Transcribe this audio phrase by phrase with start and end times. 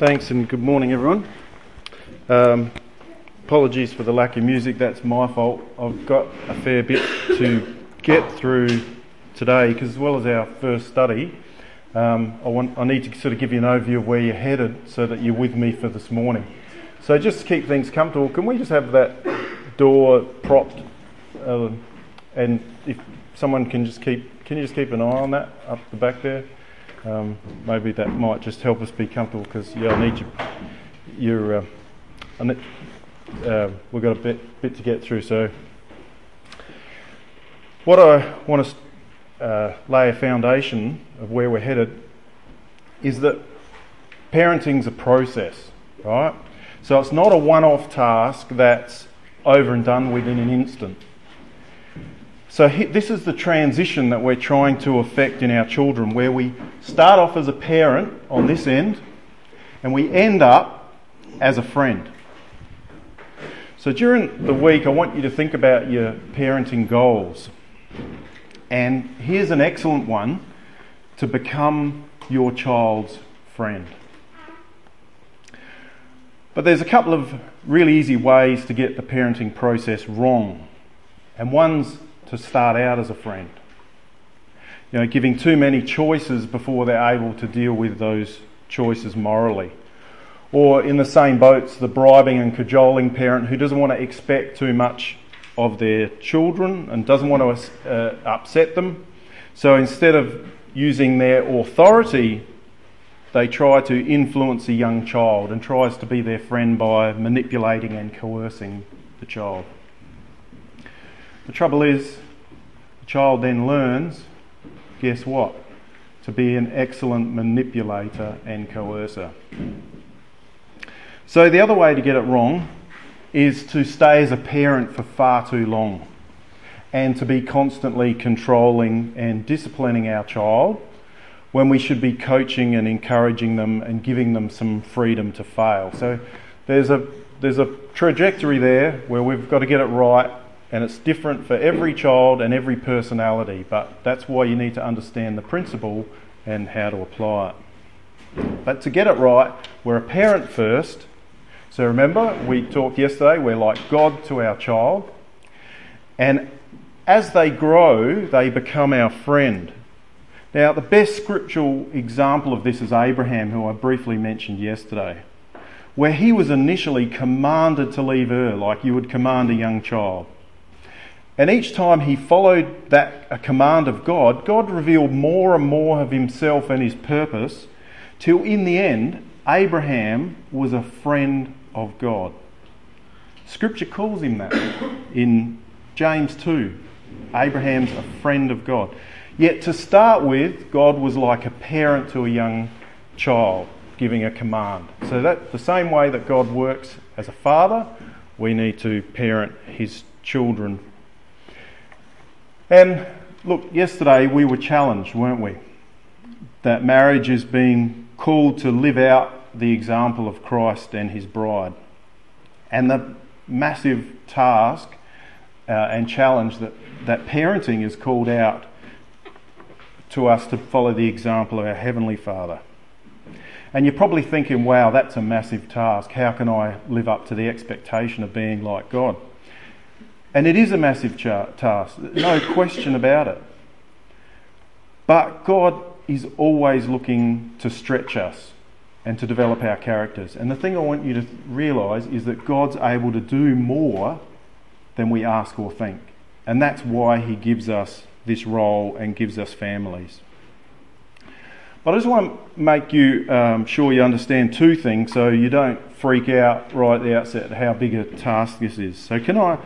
[0.00, 1.28] Thanks and good morning, everyone.
[2.30, 2.70] Um,
[3.44, 5.60] apologies for the lack of music, that's my fault.
[5.78, 7.02] I've got a fair bit
[7.36, 8.80] to get through
[9.34, 11.36] today because, as well as our first study,
[11.94, 14.34] um, I, want, I need to sort of give you an overview of where you're
[14.34, 16.46] headed so that you're with me for this morning.
[17.02, 19.22] So, just to keep things comfortable, can we just have that
[19.76, 20.82] door propped?
[21.44, 21.68] Uh,
[22.36, 22.98] and if
[23.34, 26.22] someone can just keep, can you just keep an eye on that up the back
[26.22, 26.46] there?
[27.04, 30.26] Um, maybe that might just help us be comfortable because yeah, I need you.
[31.18, 31.64] Your, uh,
[33.44, 35.22] uh, we've got a bit bit to get through.
[35.22, 35.50] So,
[37.84, 42.02] what I want to uh, lay a foundation of where we're headed
[43.02, 43.38] is that
[44.30, 45.70] parenting's a process,
[46.04, 46.34] right?
[46.82, 49.08] So it's not a one-off task that's
[49.44, 50.98] over and done with in an instant.
[52.52, 56.52] So, this is the transition that we're trying to effect in our children, where we
[56.80, 59.00] start off as a parent on this end
[59.84, 60.92] and we end up
[61.40, 62.10] as a friend.
[63.76, 67.50] So, during the week, I want you to think about your parenting goals.
[68.68, 70.44] And here's an excellent one
[71.18, 73.20] to become your child's
[73.54, 73.86] friend.
[76.54, 77.32] But there's a couple of
[77.64, 80.66] really easy ways to get the parenting process wrong.
[81.38, 81.96] And one's
[82.30, 83.50] to start out as a friend.
[84.92, 89.72] You know, giving too many choices before they're able to deal with those choices morally.
[90.52, 94.56] Or in the same boats, the bribing and cajoling parent who doesn't want to expect
[94.56, 95.16] too much
[95.56, 99.06] of their children and doesn't want to uh, upset them.
[99.54, 102.46] So instead of using their authority,
[103.32, 107.92] they try to influence a young child and tries to be their friend by manipulating
[107.92, 108.84] and coercing
[109.20, 109.64] the child.
[111.46, 112.16] The trouble is,
[113.10, 114.22] child then learns,
[115.00, 115.56] guess what?
[116.22, 119.32] To be an excellent manipulator and coercer.
[121.26, 122.68] So, the other way to get it wrong
[123.32, 126.06] is to stay as a parent for far too long
[126.92, 130.80] and to be constantly controlling and disciplining our child
[131.50, 135.90] when we should be coaching and encouraging them and giving them some freedom to fail.
[135.94, 136.20] So,
[136.68, 137.08] there's a,
[137.40, 140.30] there's a trajectory there where we've got to get it right
[140.72, 144.84] and it's different for every child and every personality, but that's why you need to
[144.84, 146.06] understand the principle
[146.46, 148.64] and how to apply it.
[148.64, 151.06] But to get it right, we're a parent first.
[151.70, 155.10] So remember, we talked yesterday, we're like God to our child.
[156.18, 156.50] And
[157.06, 159.72] as they grow, they become our friend.
[160.52, 165.22] Now, the best scriptural example of this is Abraham, who I briefly mentioned yesterday,
[165.94, 170.26] where he was initially commanded to leave Ur, like you would command a young child.
[171.40, 176.02] And each time he followed that a command of God, God revealed more and more
[176.02, 177.66] of himself and his purpose,
[178.18, 182.34] till in the end, Abraham was a friend of God.
[183.46, 184.52] Scripture calls him that
[185.14, 185.56] in
[185.94, 186.78] James 2.
[187.34, 188.94] Abraham's a friend of God.
[189.38, 192.68] Yet to start with, God was like a parent to a young
[193.16, 194.88] child, giving a command.
[195.08, 197.86] So that the same way that God works as a father,
[198.36, 200.80] we need to parent his children
[202.70, 203.06] and
[203.44, 205.56] look, yesterday we were challenged, weren't we?
[206.62, 211.74] That marriage is being called to live out the example of Christ and his bride.
[212.70, 213.14] And the
[213.48, 214.90] massive task
[215.68, 216.72] uh, and challenge that,
[217.06, 218.66] that parenting is called out
[220.10, 222.60] to us to follow the example of our Heavenly Father.
[223.72, 226.10] And you're probably thinking, wow, that's a massive task.
[226.12, 229.16] How can I live up to the expectation of being like God?
[230.32, 233.42] And it is a massive task, no question about it.
[235.06, 238.52] But God is always looking to stretch us
[239.04, 240.36] and to develop our characters.
[240.36, 244.20] And the thing I want you to realise is that God's able to do more
[244.96, 246.00] than we ask or think.
[246.46, 250.20] And that's why He gives us this role and gives us families.
[251.82, 255.48] But I just want to make you um, sure you understand two things so you
[255.48, 258.98] don't freak out right at the outset how big a task this is.
[258.98, 259.58] So, can I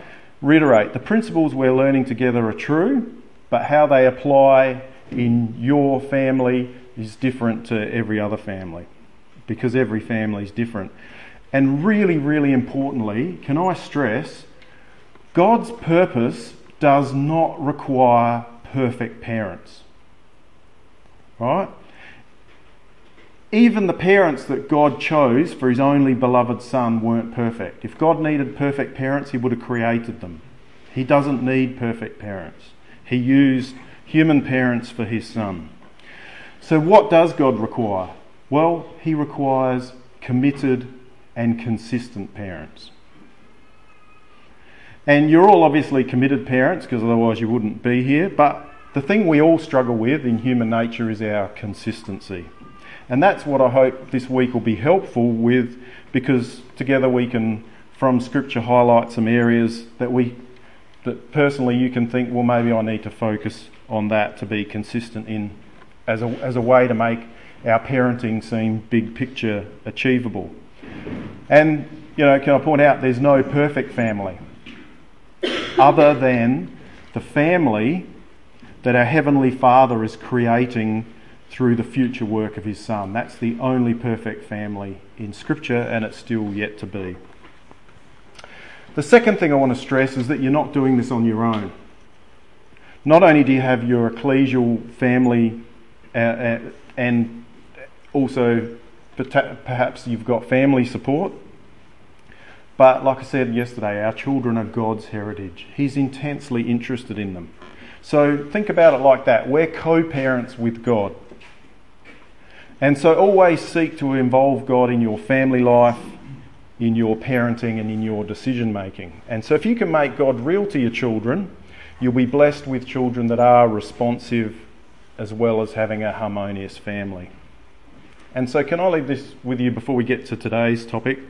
[0.45, 3.15] reiterate the principles we're learning together are true,
[3.51, 8.87] but how they apply in your family is different to every other family
[9.47, 10.93] because every family is different.
[11.53, 14.45] And really, really importantly, can I stress
[15.35, 19.83] God's purpose does not require perfect parents.
[21.39, 21.69] Right?
[23.55, 27.85] Even the parents that God chose for his only beloved son weren't perfect.
[27.85, 30.43] If God needed perfect parents, he would have created them.
[30.95, 32.71] He doesn't need perfect parents.
[33.05, 33.75] He used
[34.05, 35.71] human parents for his son.
[36.61, 38.11] So, what does God require?
[38.51, 39.93] Well, he requires
[40.25, 40.89] committed,
[41.37, 42.91] and consistent parents.
[45.07, 49.27] And you're all obviously committed parents because otherwise you wouldn't be here, but the thing
[49.27, 52.47] we all struggle with in human nature is our consistency.
[53.09, 55.81] And that's what I hope this week will be helpful with
[56.13, 60.37] because together we can, from Scripture, highlight some areas that we,
[61.05, 64.65] that personally you can think, well, maybe I need to focus on that to be
[64.65, 65.51] consistent in
[66.07, 67.21] as a, as a way to make
[67.65, 70.51] our parenting seem big picture achievable.
[71.49, 74.39] And, you know, can I point out there's no perfect family
[75.79, 76.77] other than
[77.13, 78.07] the family
[78.83, 81.07] that our Heavenly Father is creating
[81.55, 83.13] through the future work of His Son.
[83.13, 87.15] That's the only perfect family in Scripture, and it's still yet to be.
[88.97, 91.45] The second thing I want to stress is that you're not doing this on your
[91.45, 91.71] own.
[93.05, 95.61] Not only do you have your ecclesial family,
[96.13, 96.61] uh, uh,
[96.97, 97.45] and
[98.13, 98.77] also
[99.17, 101.33] perhaps you've got family support,
[102.77, 105.67] but like I said yesterday, our children are God's heritage.
[105.77, 107.51] He's intensely interested in them.
[108.03, 109.49] So think about it like that.
[109.49, 111.15] We're co parents with God.
[112.81, 115.99] And so always seek to involve God in your family life,
[116.81, 119.23] in your parenting, and in your decision making.
[119.29, 121.55] And so if you can make God real to your children,
[122.01, 124.57] you'll be blessed with children that are responsive
[125.17, 127.31] as well as having a harmonious family.
[128.35, 131.21] And so, can I leave this with you before we get to today's topic?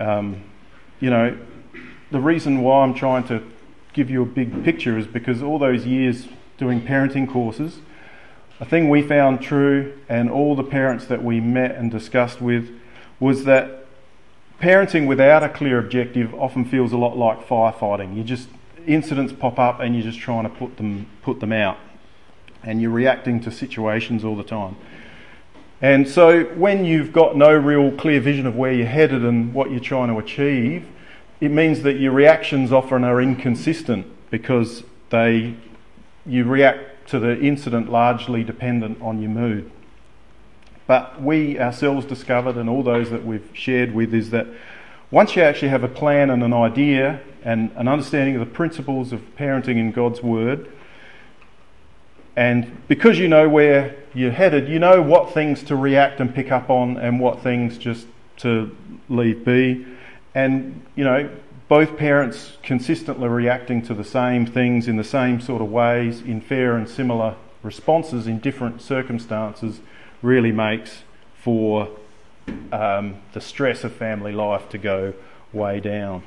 [0.00, 0.42] Um,
[0.98, 1.36] you know,
[2.10, 3.42] the reason why I'm trying to
[3.92, 6.26] give you a big picture is because all those years
[6.56, 7.80] doing parenting courses,
[8.58, 12.70] a thing we found true, and all the parents that we met and discussed with,
[13.20, 13.86] was that
[14.60, 18.16] parenting without a clear objective often feels a lot like firefighting.
[18.16, 18.48] You just
[18.86, 21.78] incidents pop up and you're just trying to put them put them out,
[22.62, 24.76] and you're reacting to situations all the time.
[25.82, 29.70] And so, when you've got no real clear vision of where you're headed and what
[29.70, 30.86] you're trying to achieve,
[31.40, 35.54] it means that your reactions often are inconsistent because they
[36.24, 39.70] you react to the incident largely dependent on your mood.
[40.86, 44.46] But we ourselves discovered, and all those that we've shared with, is that
[45.10, 49.12] once you actually have a plan and an idea and an understanding of the principles
[49.12, 50.70] of parenting in God's Word,
[52.36, 56.52] and because you know where you're headed, you know what things to react and pick
[56.52, 58.06] up on and what things just
[58.38, 58.76] to
[59.08, 59.86] leave be.
[60.34, 61.30] And, you know,
[61.68, 66.40] both parents consistently reacting to the same things in the same sort of ways in
[66.40, 69.80] fair and similar responses in different circumstances
[70.22, 71.02] really makes
[71.34, 71.88] for
[72.70, 75.12] um, the stress of family life to go
[75.52, 76.22] way down.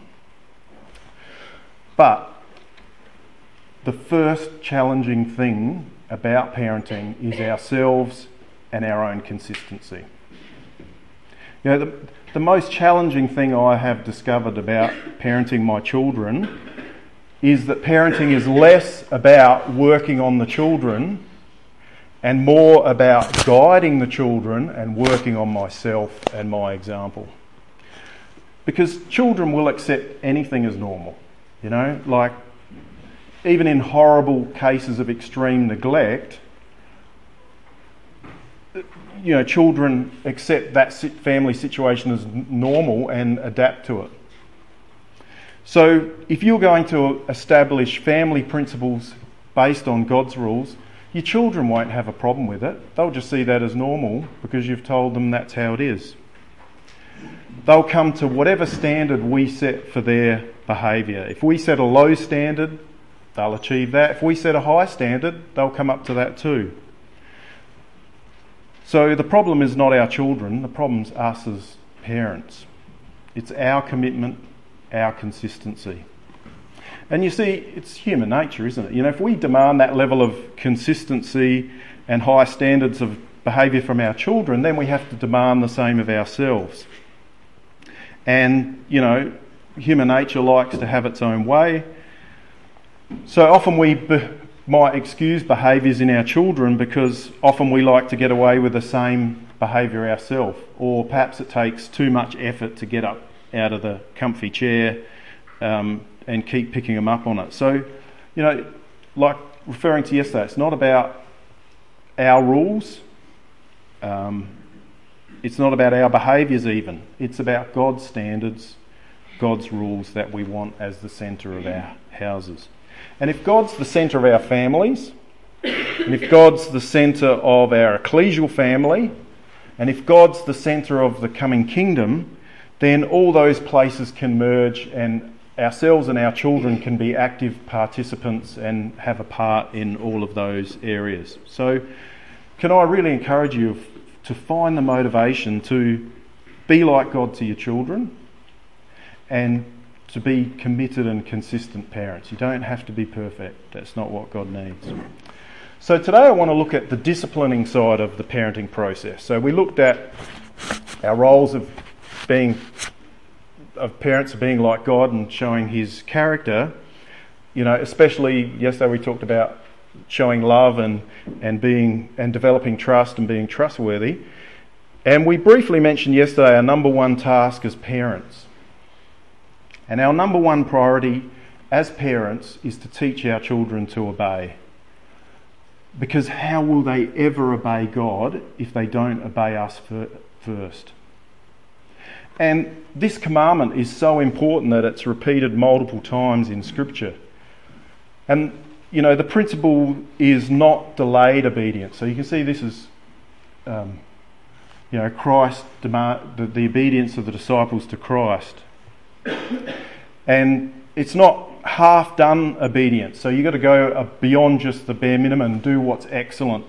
[1.96, 2.34] But
[3.86, 8.28] the first challenging thing about parenting is ourselves
[8.72, 10.06] and our own consistency.
[11.64, 11.94] You know, the,
[12.34, 16.58] the most challenging thing I have discovered about parenting my children
[17.42, 21.26] is that parenting is less about working on the children
[22.24, 27.28] and more about guiding the children and working on myself and my example.
[28.66, 31.18] Because children will accept anything as normal,
[31.62, 32.32] you know, like
[33.44, 36.40] even in horrible cases of extreme neglect,
[39.24, 44.12] you know, children accept that family situation as normal and adapt to it.
[45.66, 49.14] So, if you're going to establish family principles
[49.54, 50.76] based on God's rules,
[51.14, 52.96] your children won't have a problem with it.
[52.96, 56.16] They'll just see that as normal because you've told them that's how it is.
[57.66, 61.26] They'll come to whatever standard we set for their behaviour.
[61.26, 62.80] If we set a low standard,
[63.36, 64.12] they'll achieve that.
[64.12, 66.76] If we set a high standard, they'll come up to that too.
[68.90, 72.66] So the problem is not our children, the problem's us as parents.
[73.36, 74.44] It's our commitment,
[74.92, 76.06] our consistency.
[77.08, 78.94] And you see, it's human nature, isn't it?
[78.94, 81.70] You know, if we demand that level of consistency
[82.08, 86.00] and high standards of behaviour from our children, then we have to demand the same
[86.00, 86.88] of ourselves.
[88.26, 89.32] And, you know,
[89.78, 91.84] human nature likes to have its own way.
[93.28, 93.94] So often we
[94.70, 98.82] might excuse behaviours in our children because often we like to get away with the
[98.82, 103.20] same behaviour ourselves, or perhaps it takes too much effort to get up
[103.52, 105.02] out of the comfy chair
[105.60, 107.52] um, and keep picking them up on it.
[107.52, 107.84] So,
[108.36, 108.72] you know,
[109.16, 111.20] like referring to yesterday, it's not about
[112.20, 113.00] our rules.
[114.04, 114.50] Um,
[115.42, 117.02] it's not about our behaviours even.
[117.18, 118.76] It's about God's standards,
[119.40, 122.68] God's rules that we want as the centre of our houses.
[123.20, 125.12] And if God's the centre of our families,
[125.64, 129.12] and if God's the centre of our ecclesial family,
[129.80, 132.38] And if God's the centre of the coming kingdom,
[132.80, 138.58] then all those places can merge and ourselves and our children can be active participants
[138.58, 141.38] and have a part in all of those areas.
[141.46, 141.82] So,
[142.58, 143.82] can I really encourage you
[144.26, 146.12] to find the motivation to
[146.68, 148.16] be like God to your children
[149.30, 149.66] and
[150.12, 152.32] to be committed and consistent parents.
[152.32, 154.88] You don't have to be perfect, that's not what God needs.
[155.80, 159.24] So, today I want to look at the disciplining side of the parenting process.
[159.24, 160.14] So, we looked at
[161.04, 161.70] our roles of
[162.28, 162.60] being
[163.76, 166.74] of parents being like God and showing his character.
[167.54, 169.58] You know, especially yesterday we talked about
[170.08, 171.02] showing love and,
[171.42, 174.20] and being and developing trust and being trustworthy.
[175.06, 178.46] And we briefly mentioned yesterday our number one task as parents.
[179.90, 181.30] And our number one priority
[181.72, 184.56] as parents is to teach our children to obey.
[186.00, 189.82] Because how will they ever obey God if they don't obey us
[190.42, 190.94] first?
[192.38, 197.16] And this commandment is so important that it's repeated multiple times in Scripture.
[198.28, 198.54] And,
[198.92, 201.98] you know, the principle is not delayed obedience.
[201.98, 202.88] So you can see this is,
[203.66, 204.00] um,
[204.92, 208.56] you know, Christ, demand, the, the obedience of the disciples to Christ.
[210.28, 213.20] And it's not half done obedience.
[213.20, 216.66] So you've got to go beyond just the bare minimum and do what's excellent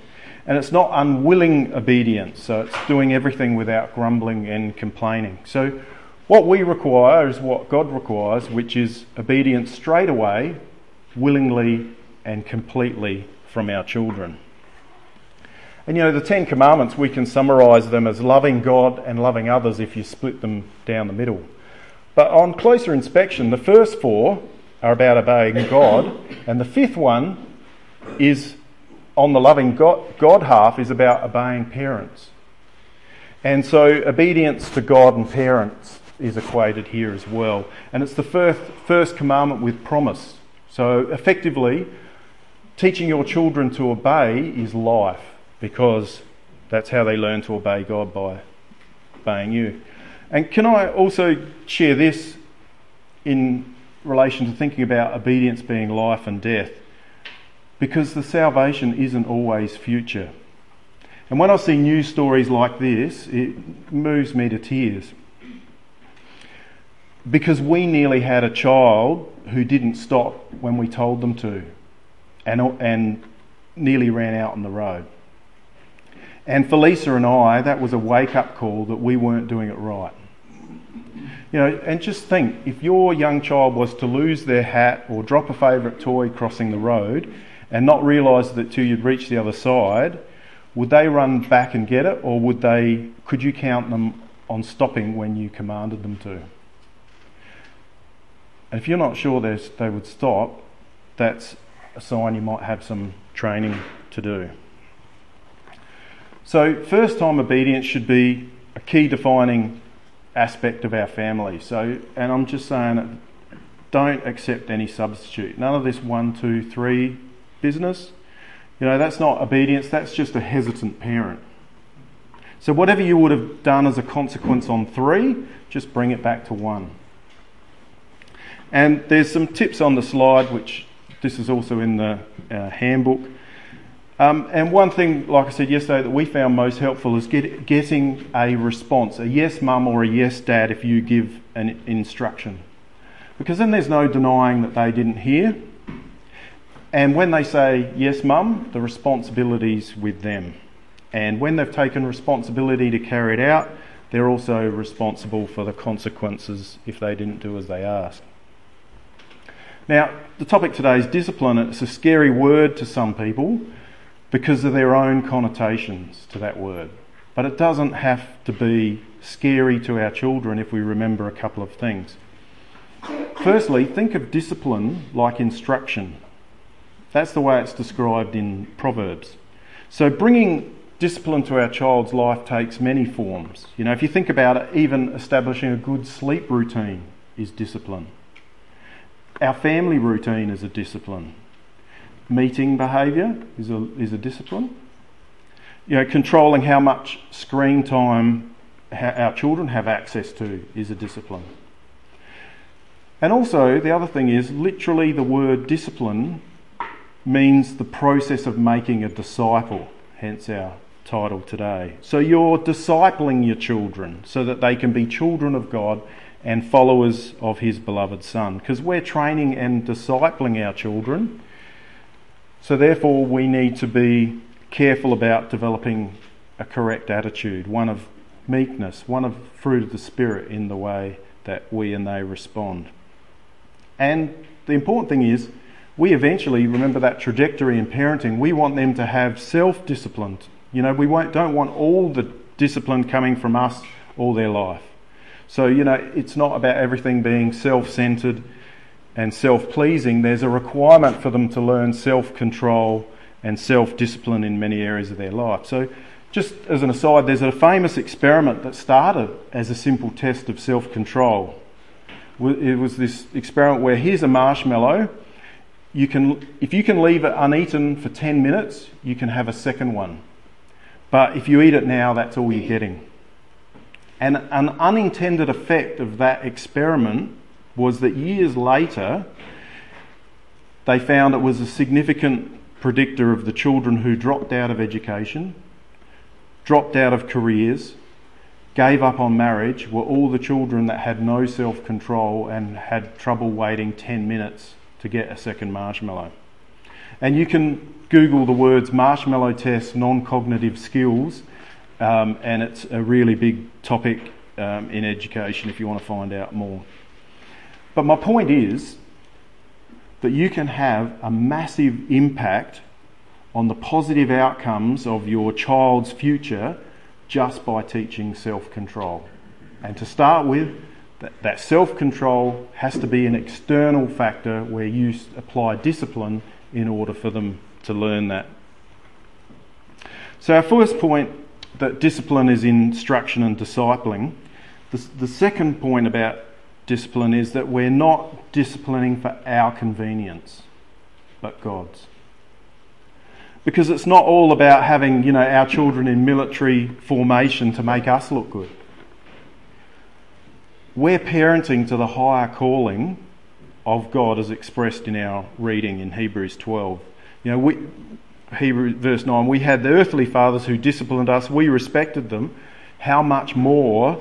[0.47, 5.39] and it's not unwilling obedience, so it's doing everything without grumbling and complaining.
[5.45, 5.81] So,
[6.27, 10.57] what we require is what God requires, which is obedience straight away,
[11.15, 14.39] willingly, and completely from our children.
[15.87, 19.49] And you know, the Ten Commandments, we can summarise them as loving God and loving
[19.49, 21.45] others if you split them down the middle.
[22.15, 24.43] But on closer inspection, the first four
[24.83, 27.47] are about obeying God, and the fifth one
[28.19, 28.57] is
[29.17, 32.31] on the loving God, God half is about obeying parents.
[33.45, 37.67] And so obedience to God and parents is equated here as well.
[37.93, 40.35] And it's the first, first commandment with promise.
[40.69, 41.87] So effectively,
[42.77, 46.23] teaching your children to obey is life because
[46.69, 48.41] that's how they learn to obey God by
[49.21, 49.81] obeying you.
[50.31, 52.37] And can I also share this
[53.25, 56.71] in relation to thinking about obedience being life and death?
[57.81, 60.31] because the salvation isn't always future.
[61.31, 65.13] And when I see news stories like this, it moves me to tears.
[67.29, 71.65] Because we nearly had a child who didn't stop when we told them to
[72.47, 73.23] and, and
[73.77, 75.07] nearly ran out on the road.
[76.47, 79.71] And for Lisa and I, that was a wake up call that we weren't doing
[79.71, 80.13] it right.
[81.53, 85.23] You know, and just think if your young child was to lose their hat or
[85.23, 87.33] drop a favourite toy crossing the road,
[87.71, 90.19] and not realise that till you'd reach the other side,
[90.75, 93.11] would they run back and get it, or would they?
[93.27, 96.43] Could you count them on stopping when you commanded them to?
[98.71, 100.63] And if you're not sure they would stop,
[101.17, 101.57] that's
[101.97, 103.77] a sign you might have some training
[104.13, 104.51] to do.
[106.45, 109.80] So, first time obedience should be a key defining
[110.35, 111.61] aspect of our family.
[111.61, 113.21] So, and I'm just saying,
[113.91, 115.59] don't accept any substitute.
[115.59, 117.19] None of this one, two, three
[117.61, 118.13] business.
[118.79, 121.41] You know, that's not obedience, that's just a hesitant parent.
[122.61, 126.45] So, whatever you would have done as a consequence on three, just bring it back
[126.47, 126.91] to one.
[128.73, 130.87] And there's some tips on the slide, which
[131.23, 132.21] this is also in the
[132.51, 133.21] uh, handbook.
[134.21, 137.65] Um, and one thing, like I said yesterday, that we found most helpful is get,
[137.65, 142.59] getting a response a yes, mum, or a yes, dad, if you give an instruction.
[143.39, 145.57] Because then there's no denying that they didn't hear.
[146.93, 150.53] And when they say, yes, mum, the responsibility's with them.
[151.15, 153.71] And when they've taken responsibility to carry it out,
[154.11, 158.23] they're also responsible for the consequences if they didn't do as they asked.
[159.89, 161.57] Now, the topic today is discipline.
[161.57, 163.63] It's a scary word to some people
[164.31, 166.91] because of their own connotations to that word.
[167.35, 171.63] But it doesn't have to be scary to our children if we remember a couple
[171.63, 172.17] of things.
[173.43, 176.17] Firstly, think of discipline like instruction.
[177.13, 179.37] That's the way it's described in Proverbs.
[179.89, 183.67] So bringing discipline to our child's life takes many forms.
[183.77, 187.05] You know, if you think about it, even establishing a good sleep routine
[187.37, 188.07] is discipline.
[189.41, 191.35] Our family routine is a discipline.
[192.31, 194.75] Meeting behaviour is a, is a discipline.
[195.87, 198.55] You know, controlling how much screen time
[198.93, 201.43] our children have access to is a discipline.
[203.21, 206.41] And also, the other thing is literally the word discipline
[207.27, 211.97] means the process of making a disciple, hence our title today.
[212.01, 216.01] So you're discipling your children so that they can be children of God
[216.43, 218.59] and followers of His beloved Son.
[218.59, 221.43] Because we're training and discipling our children.
[222.63, 224.41] So therefore, we need to be
[224.71, 226.17] careful about developing
[226.59, 228.07] a correct attitude, one of
[228.47, 232.89] meekness, one of fruit of the Spirit in the way that we and they respond.
[233.99, 235.49] And the important thing is,
[235.97, 238.39] we eventually remember that trajectory in parenting.
[238.39, 240.39] We want them to have self discipline.
[240.73, 243.83] You know, we don't want all the discipline coming from us
[244.17, 244.83] all their life.
[245.49, 248.43] So, you know, it's not about everything being self centered
[249.17, 250.23] and self pleasing.
[250.23, 253.07] There's a requirement for them to learn self control
[253.43, 255.67] and self discipline in many areas of their life.
[255.67, 255.89] So,
[256.33, 260.61] just as an aside, there's a famous experiment that started as a simple test of
[260.61, 261.61] self control.
[262.41, 265.11] It was this experiment where here's a marshmallow.
[265.93, 269.53] You can, if you can leave it uneaten for 10 minutes, you can have a
[269.53, 270.23] second one.
[271.11, 273.07] But if you eat it now, that's all you're getting.
[274.21, 277.37] And an unintended effect of that experiment
[277.81, 279.27] was that years later,
[280.85, 285.55] they found it was a significant predictor of the children who dropped out of education
[286.65, 287.95] dropped out of careers,
[288.75, 293.19] gave up on marriage were all the children that had no self control and had
[293.19, 296.31] trouble waiting 10 minutes to get a second marshmallow.
[297.21, 301.43] And you can Google the words marshmallow test, non cognitive skills,
[301.99, 306.33] um, and it's a really big topic um, in education if you want to find
[306.33, 306.83] out more.
[307.95, 308.97] But my point is
[310.21, 312.81] that you can have a massive impact
[313.55, 316.79] on the positive outcomes of your child's future
[317.27, 319.29] just by teaching self control.
[319.83, 320.77] And to start with,
[321.43, 326.43] that, self control has to be an external factor where you apply discipline
[326.73, 328.47] in order for them to learn that.
[330.39, 331.31] So, our first point
[331.79, 334.33] that discipline is instruction and discipling.
[334.91, 336.39] The, the second point about
[336.91, 340.63] discipline is that we're not disciplining for our convenience,
[341.41, 342.07] but God's
[343.65, 348.09] because it's not all about having you know our children in military formation to make
[348.09, 348.71] us look good.
[350.97, 353.25] We're parenting to the higher calling
[353.87, 357.01] of God as expressed in our reading in Hebrews 12.
[357.45, 357.79] You know, we,
[358.59, 362.55] Hebrew verse 9, we had the earthly fathers who disciplined us, we respected them.
[362.99, 364.21] How much more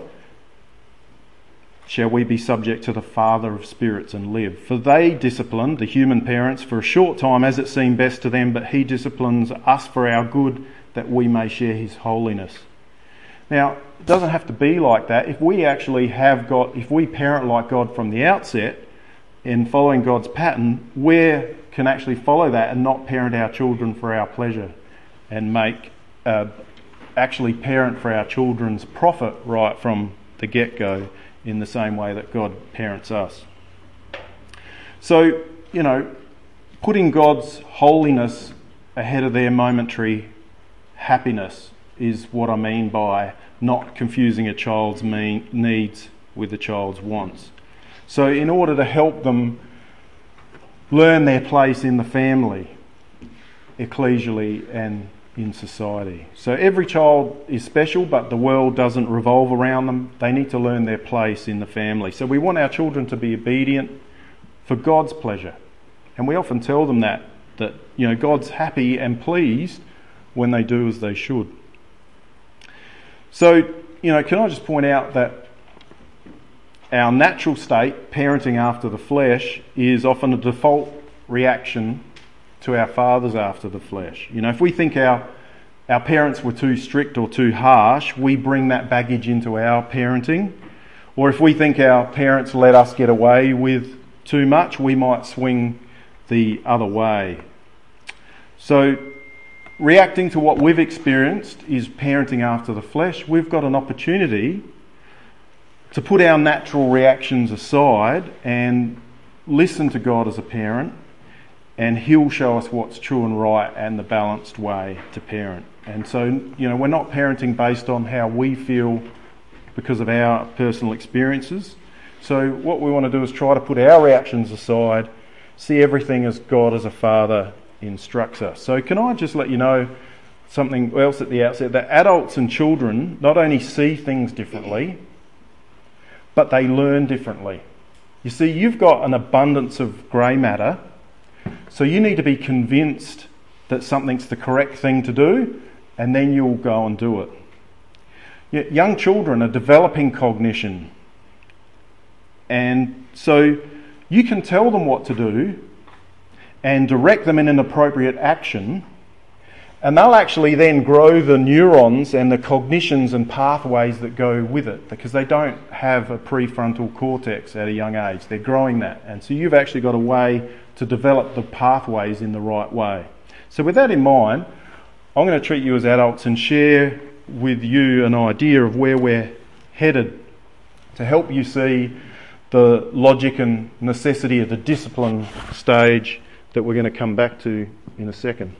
[1.89, 4.60] shall we be subject to the Father of spirits and live?
[4.60, 8.30] For they disciplined the human parents for a short time as it seemed best to
[8.30, 12.60] them, but he disciplines us for our good that we may share his holiness.
[13.49, 15.28] Now, it doesn't have to be like that.
[15.28, 18.78] If we actually have got, if we parent like God from the outset,
[19.43, 24.13] in following God's pattern, we can actually follow that and not parent our children for
[24.13, 24.71] our pleasure
[25.32, 25.91] and make,
[26.23, 26.45] uh,
[27.17, 31.10] actually parent for our children's profit right from the get go
[31.45, 33.45] in the same way that God parents us.
[34.99, 36.15] So, you know,
[36.82, 38.54] putting God's holiness
[38.95, 40.30] ahead of their momentary
[40.95, 47.52] happiness is what I mean by not confusing a child's needs with a child's wants.
[48.08, 49.60] So, in order to help them
[50.91, 52.67] learn their place in the family,
[53.78, 56.27] ecclesially and in society.
[56.35, 60.11] So every child is special, but the world doesn't revolve around them.
[60.19, 62.11] They need to learn their place in the family.
[62.11, 63.91] So we want our children to be obedient
[64.65, 65.55] for God's pleasure.
[66.17, 67.23] And we often tell them that,
[67.57, 69.81] that you know, God's happy and pleased
[70.33, 71.51] when they do as they should.
[73.31, 75.47] So, you know, can I just point out that
[76.91, 80.91] our natural state, parenting after the flesh, is often a default
[81.27, 82.03] reaction
[82.61, 84.29] to our fathers after the flesh.
[84.31, 85.27] You know, if we think our
[85.89, 90.53] our parents were too strict or too harsh, we bring that baggage into our parenting.
[91.15, 95.25] Or if we think our parents let us get away with too much, we might
[95.25, 95.79] swing
[96.27, 97.41] the other way.
[98.59, 98.97] So,
[99.79, 103.27] reacting to what we've experienced is parenting after the flesh.
[103.27, 104.63] We've got an opportunity
[105.93, 109.01] to put our natural reactions aside and
[109.47, 110.93] listen to God as a parent
[111.79, 115.65] and He'll show us what's true and right and the balanced way to parent.
[115.85, 119.01] And so, you know, we're not parenting based on how we feel
[119.77, 121.77] because of our personal experiences.
[122.21, 125.09] So, what we want to do is try to put our reactions aside,
[125.55, 128.61] see everything as God as a father instructs us.
[128.61, 129.87] So, can I just let you know
[130.49, 134.97] something else at the outset that adults and children not only see things differently,
[136.35, 137.61] but they learn differently.
[138.23, 140.77] You see, you've got an abundance of grey matter
[141.69, 143.27] so you need to be convinced
[143.69, 145.62] that something's the correct thing to do,
[145.97, 147.29] and then you'll go and do it.
[148.51, 150.91] Yet young children are developing cognition,
[152.49, 153.57] and so
[154.09, 155.59] you can tell them what to do
[156.63, 158.83] and direct them in an appropriate action
[159.81, 164.67] and they'll actually then grow the neurons and the cognitions and pathways that go with
[164.67, 168.27] it because they don't have a prefrontal cortex at a young age.
[168.27, 169.01] They're growing that.
[169.05, 173.05] And so you've actually got a way to develop the pathways in the right way.
[173.49, 174.45] So, with that in mind,
[175.13, 178.97] I'm going to treat you as adults and share with you an idea of where
[178.97, 179.29] we're
[179.73, 180.23] headed
[180.95, 181.91] to help you see
[182.51, 186.21] the logic and necessity of the discipline stage
[186.53, 188.55] that we're going to come back to in a second.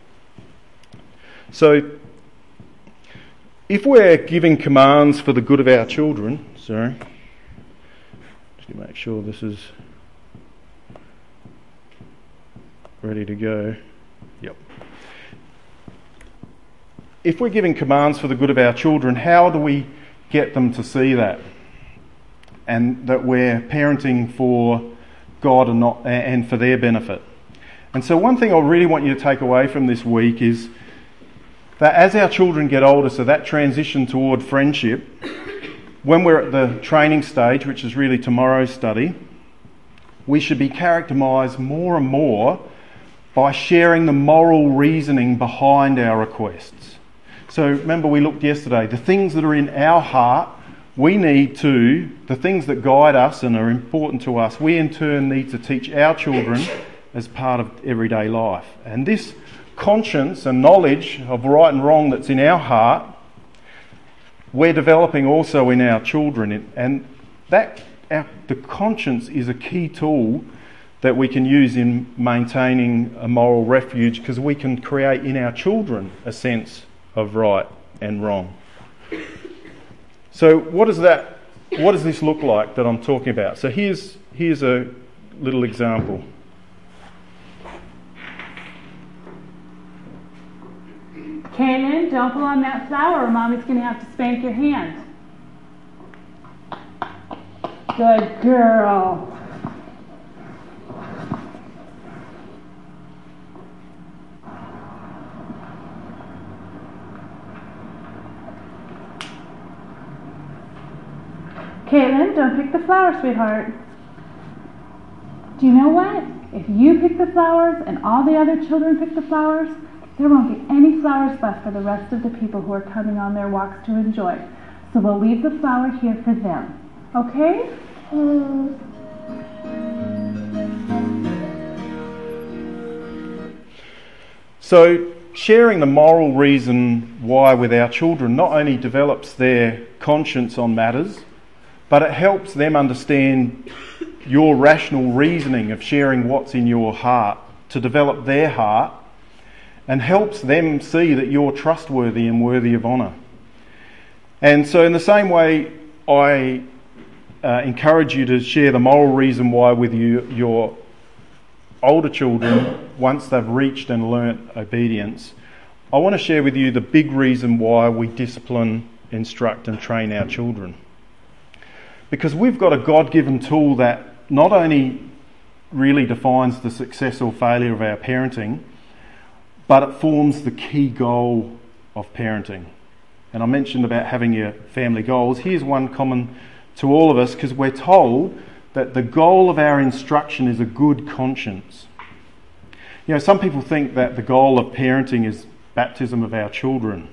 [1.54, 1.90] So,
[3.70, 6.96] if we're giving commands for the good of our children, sorry,
[8.58, 9.58] just to make sure this is
[13.02, 13.76] ready to go.
[14.42, 14.58] Yep.
[17.24, 19.88] If we're giving commands for the good of our children, how do we
[20.30, 21.40] get them to see that?
[22.68, 24.84] And that we're parenting for
[25.42, 27.22] God and not and for their benefit.
[27.94, 30.70] And so one thing I really want you to take away from this week is
[31.80, 35.08] that as our children get older, so that transition toward friendship,
[36.04, 39.16] when we're at the training stage, which is really tomorrow's study,
[40.28, 42.60] we should be characterised more and more
[43.40, 46.98] by sharing the moral reasoning behind our requests.
[47.48, 50.50] So remember, we looked yesterday, the things that are in our heart,
[50.98, 54.90] we need to, the things that guide us and are important to us, we in
[54.90, 56.62] turn need to teach our children
[57.14, 58.66] as part of everyday life.
[58.84, 59.34] And this
[59.78, 63.06] conscience and knowledge of right and wrong that's in our heart,
[64.52, 66.70] we're developing also in our children.
[66.76, 67.08] And
[67.48, 70.44] that our, the conscience is a key tool
[71.02, 75.52] that we can use in maintaining a moral refuge because we can create in our
[75.52, 76.86] children a sense
[77.16, 77.68] of right
[78.02, 78.54] and wrong.
[80.32, 81.40] So, what does that?
[81.78, 83.58] What does this look like that I'm talking about?
[83.58, 84.88] So here's here's a
[85.40, 86.24] little example.
[91.60, 95.06] Kaylin, don't pull on that flower or mommy's going to have to spank your hand.
[97.98, 99.39] Good girl.
[111.90, 113.74] Caitlin, don't pick the flower, sweetheart.
[115.60, 116.24] Do you know what?
[116.54, 119.70] If you pick the flowers and all the other children pick the flowers,
[120.20, 123.18] there won't be any flowers left for the rest of the people who are coming
[123.18, 124.40] on their walks to enjoy.
[124.94, 126.78] So we'll leave the flower here for them.
[127.16, 127.70] Okay?
[134.60, 140.76] So, sharing the moral reason why with our children not only develops their conscience on
[140.76, 141.22] matters,
[141.90, 143.70] but it helps them understand
[144.26, 148.94] your rational reasoning of sharing what's in your heart to develop their heart
[149.88, 153.14] and helps them see that you're trustworthy and worthy of honour.
[154.42, 155.72] And so, in the same way,
[156.08, 156.64] I
[157.44, 160.78] uh, encourage you to share the moral reason why with you, your
[161.82, 165.34] older children once they've reached and learnt obedience.
[165.92, 170.12] I want to share with you the big reason why we discipline, instruct, and train
[170.12, 170.76] our children.
[172.10, 175.02] Because we've got a God given tool that not only
[175.72, 178.64] really defines the success or failure of our parenting,
[179.68, 181.58] but it forms the key goal
[181.96, 182.66] of parenting.
[183.32, 185.40] And I mentioned about having your family goals.
[185.40, 186.36] Here's one common
[186.78, 188.36] to all of us because we're told
[188.74, 191.86] that the goal of our instruction is a good conscience.
[193.06, 195.46] You know, some people think that the goal of parenting is
[195.76, 197.10] baptism of our children.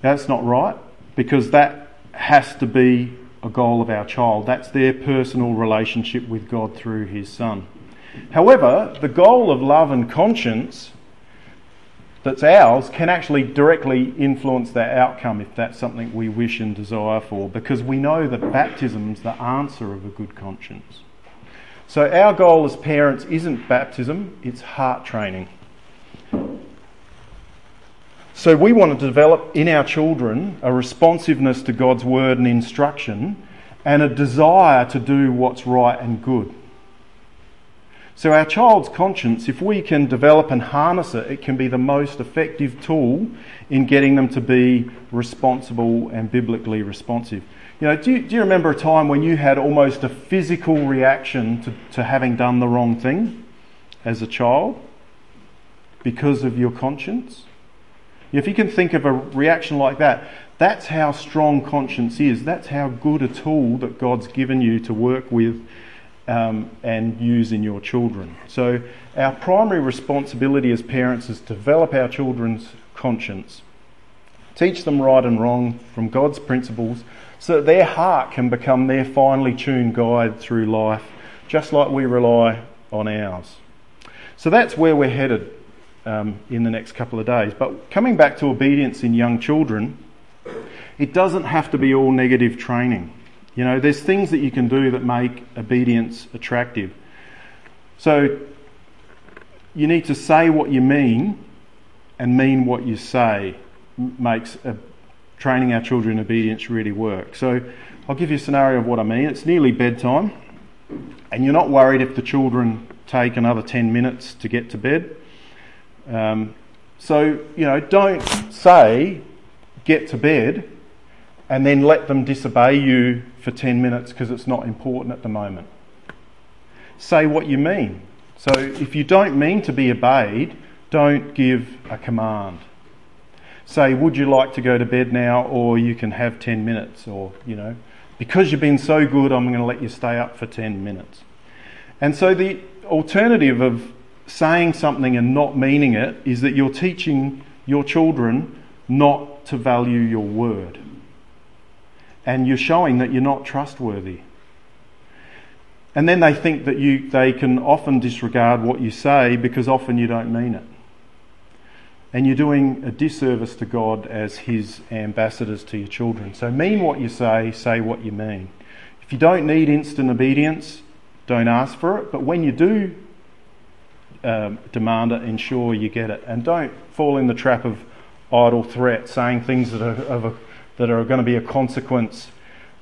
[0.00, 0.76] That's not right
[1.16, 3.12] because that has to be
[3.48, 4.46] a goal of our child.
[4.46, 7.66] That's their personal relationship with God through His Son.
[8.32, 10.92] However, the goal of love and conscience
[12.24, 17.20] that's ours can actually directly influence that outcome if that's something we wish and desire
[17.20, 21.00] for, because we know that baptism's the answer of a good conscience.
[21.86, 25.48] So our goal as parents isn't baptism, it's heart training.
[28.38, 33.36] So we want to develop in our children a responsiveness to God's word and instruction
[33.84, 36.54] and a desire to do what's right and good.
[38.14, 41.78] So, our child's conscience, if we can develop and harness it, it can be the
[41.78, 43.26] most effective tool
[43.70, 47.42] in getting them to be responsible and biblically responsive.
[47.80, 50.86] You know, do you, do you remember a time when you had almost a physical
[50.86, 53.44] reaction to, to having done the wrong thing
[54.04, 54.80] as a child
[56.04, 57.42] because of your conscience?
[58.32, 62.44] If you can think of a reaction like that, that's how strong conscience is.
[62.44, 65.64] That's how good a tool that God's given you to work with
[66.26, 68.36] um, and use in your children.
[68.48, 68.82] So,
[69.16, 73.62] our primary responsibility as parents is to develop our children's conscience,
[74.54, 77.04] teach them right and wrong from God's principles,
[77.38, 81.04] so that their heart can become their finely tuned guide through life,
[81.46, 82.62] just like we rely
[82.92, 83.56] on ours.
[84.36, 85.54] So, that's where we're headed
[86.08, 87.52] um, in the next couple of days.
[87.56, 89.98] But coming back to obedience in young children,
[90.98, 93.12] it doesn't have to be all negative training.
[93.54, 96.94] You know, there's things that you can do that make obedience attractive.
[97.98, 98.38] So
[99.74, 101.44] you need to say what you mean
[102.18, 103.56] and mean what you say
[103.96, 104.76] makes a,
[105.38, 107.36] training our children in obedience really work.
[107.36, 107.60] So
[108.08, 109.26] I'll give you a scenario of what I mean.
[109.26, 110.32] It's nearly bedtime,
[111.30, 115.16] and you're not worried if the children take another 10 minutes to get to bed.
[116.08, 116.54] Um,
[116.98, 118.20] so, you know, don't
[118.52, 119.20] say,
[119.84, 120.68] get to bed,
[121.48, 125.28] and then let them disobey you for 10 minutes because it's not important at the
[125.28, 125.66] moment.
[126.98, 128.02] Say what you mean.
[128.36, 130.56] So if you don't mean to be obeyed,
[130.90, 132.58] don't give a command.
[133.66, 137.06] Say, would you like to go to bed now, or you can have 10 minutes,
[137.06, 137.76] or, you know,
[138.18, 141.22] because you've been so good, I'm going to let you stay up for 10 minutes.
[142.00, 143.92] And so the alternative of
[144.28, 150.00] saying something and not meaning it is that you're teaching your children not to value
[150.00, 150.78] your word
[152.28, 154.20] and you're showing that you're not trustworthy.
[155.94, 159.96] And then they think that you, they can often disregard what you say because often
[159.96, 160.64] you don't mean it.
[162.12, 166.34] And you're doing a disservice to God as His ambassadors to your children.
[166.34, 168.50] So mean what you say, say what you mean.
[169.00, 170.82] If you don't need instant obedience,
[171.26, 172.12] don't ask for it.
[172.12, 172.94] But when you do
[174.24, 176.22] um, demand it, ensure you get it.
[176.26, 177.78] And don't fall in the trap of
[178.32, 180.34] idle threat, saying things that are a
[180.78, 182.30] that are going to be a consequence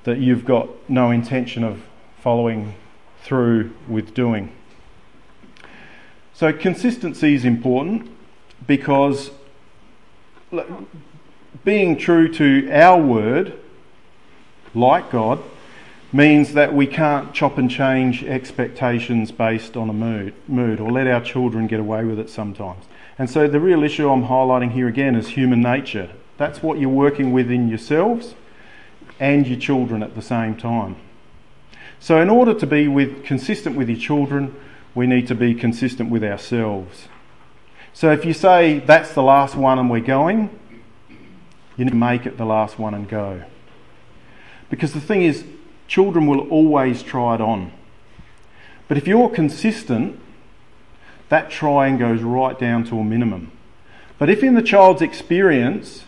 [0.05, 1.83] that you've got no intention of
[2.21, 2.75] following
[3.23, 4.53] through with doing.
[6.33, 8.11] So, consistency is important
[8.67, 9.31] because
[11.65, 13.59] being true to our word,
[14.75, 15.43] like God,
[16.13, 21.07] means that we can't chop and change expectations based on a mood, mood or let
[21.07, 22.85] our children get away with it sometimes.
[23.19, 26.11] And so, the real issue I'm highlighting here again is human nature.
[26.37, 28.35] That's what you're working with in yourselves
[29.19, 30.97] and your children at the same time.
[31.99, 34.55] So, in order to be with, consistent with your children,
[34.95, 37.09] we need to be consistent with ourselves.
[37.95, 40.51] So, if you say that's the last one and we're going,
[41.77, 43.43] you need to make it the last one and go.
[44.69, 45.45] Because the thing is,
[45.89, 47.73] children will always try it on.
[48.89, 50.21] But if you're consistent,
[51.29, 53.51] that trying goes right down to a minimum.
[54.19, 56.05] But if in the child's experience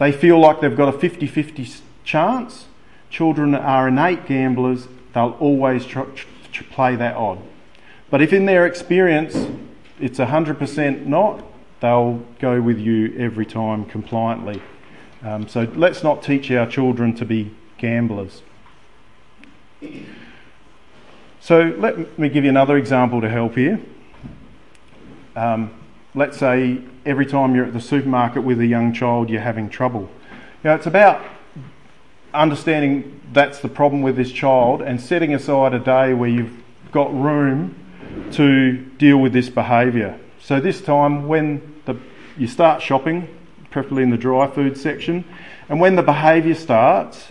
[0.00, 1.68] they feel like they've got a 50 50
[2.04, 2.64] chance.
[3.10, 5.84] Children are innate gamblers, they'll always
[6.70, 7.38] play that odd.
[8.08, 9.46] But if in their experience
[10.00, 11.44] it's 100% not,
[11.80, 14.62] they'll go with you every time compliantly.
[15.22, 18.40] Um, so let's not teach our children to be gamblers.
[21.40, 23.80] So let me give you another example to help here.
[25.34, 25.72] Um,
[26.14, 30.10] let's say every time you're at the supermarket with a young child, you're having trouble.
[30.62, 31.24] You know, it's about
[32.34, 36.62] understanding that's the problem with this child and setting aside a day where you've
[36.92, 37.74] got room
[38.32, 40.18] to deal with this behaviour.
[40.40, 41.96] So this time, when the,
[42.36, 43.28] you start shopping,
[43.70, 45.24] preferably in the dry food section,
[45.68, 47.28] and when the behaviour starts,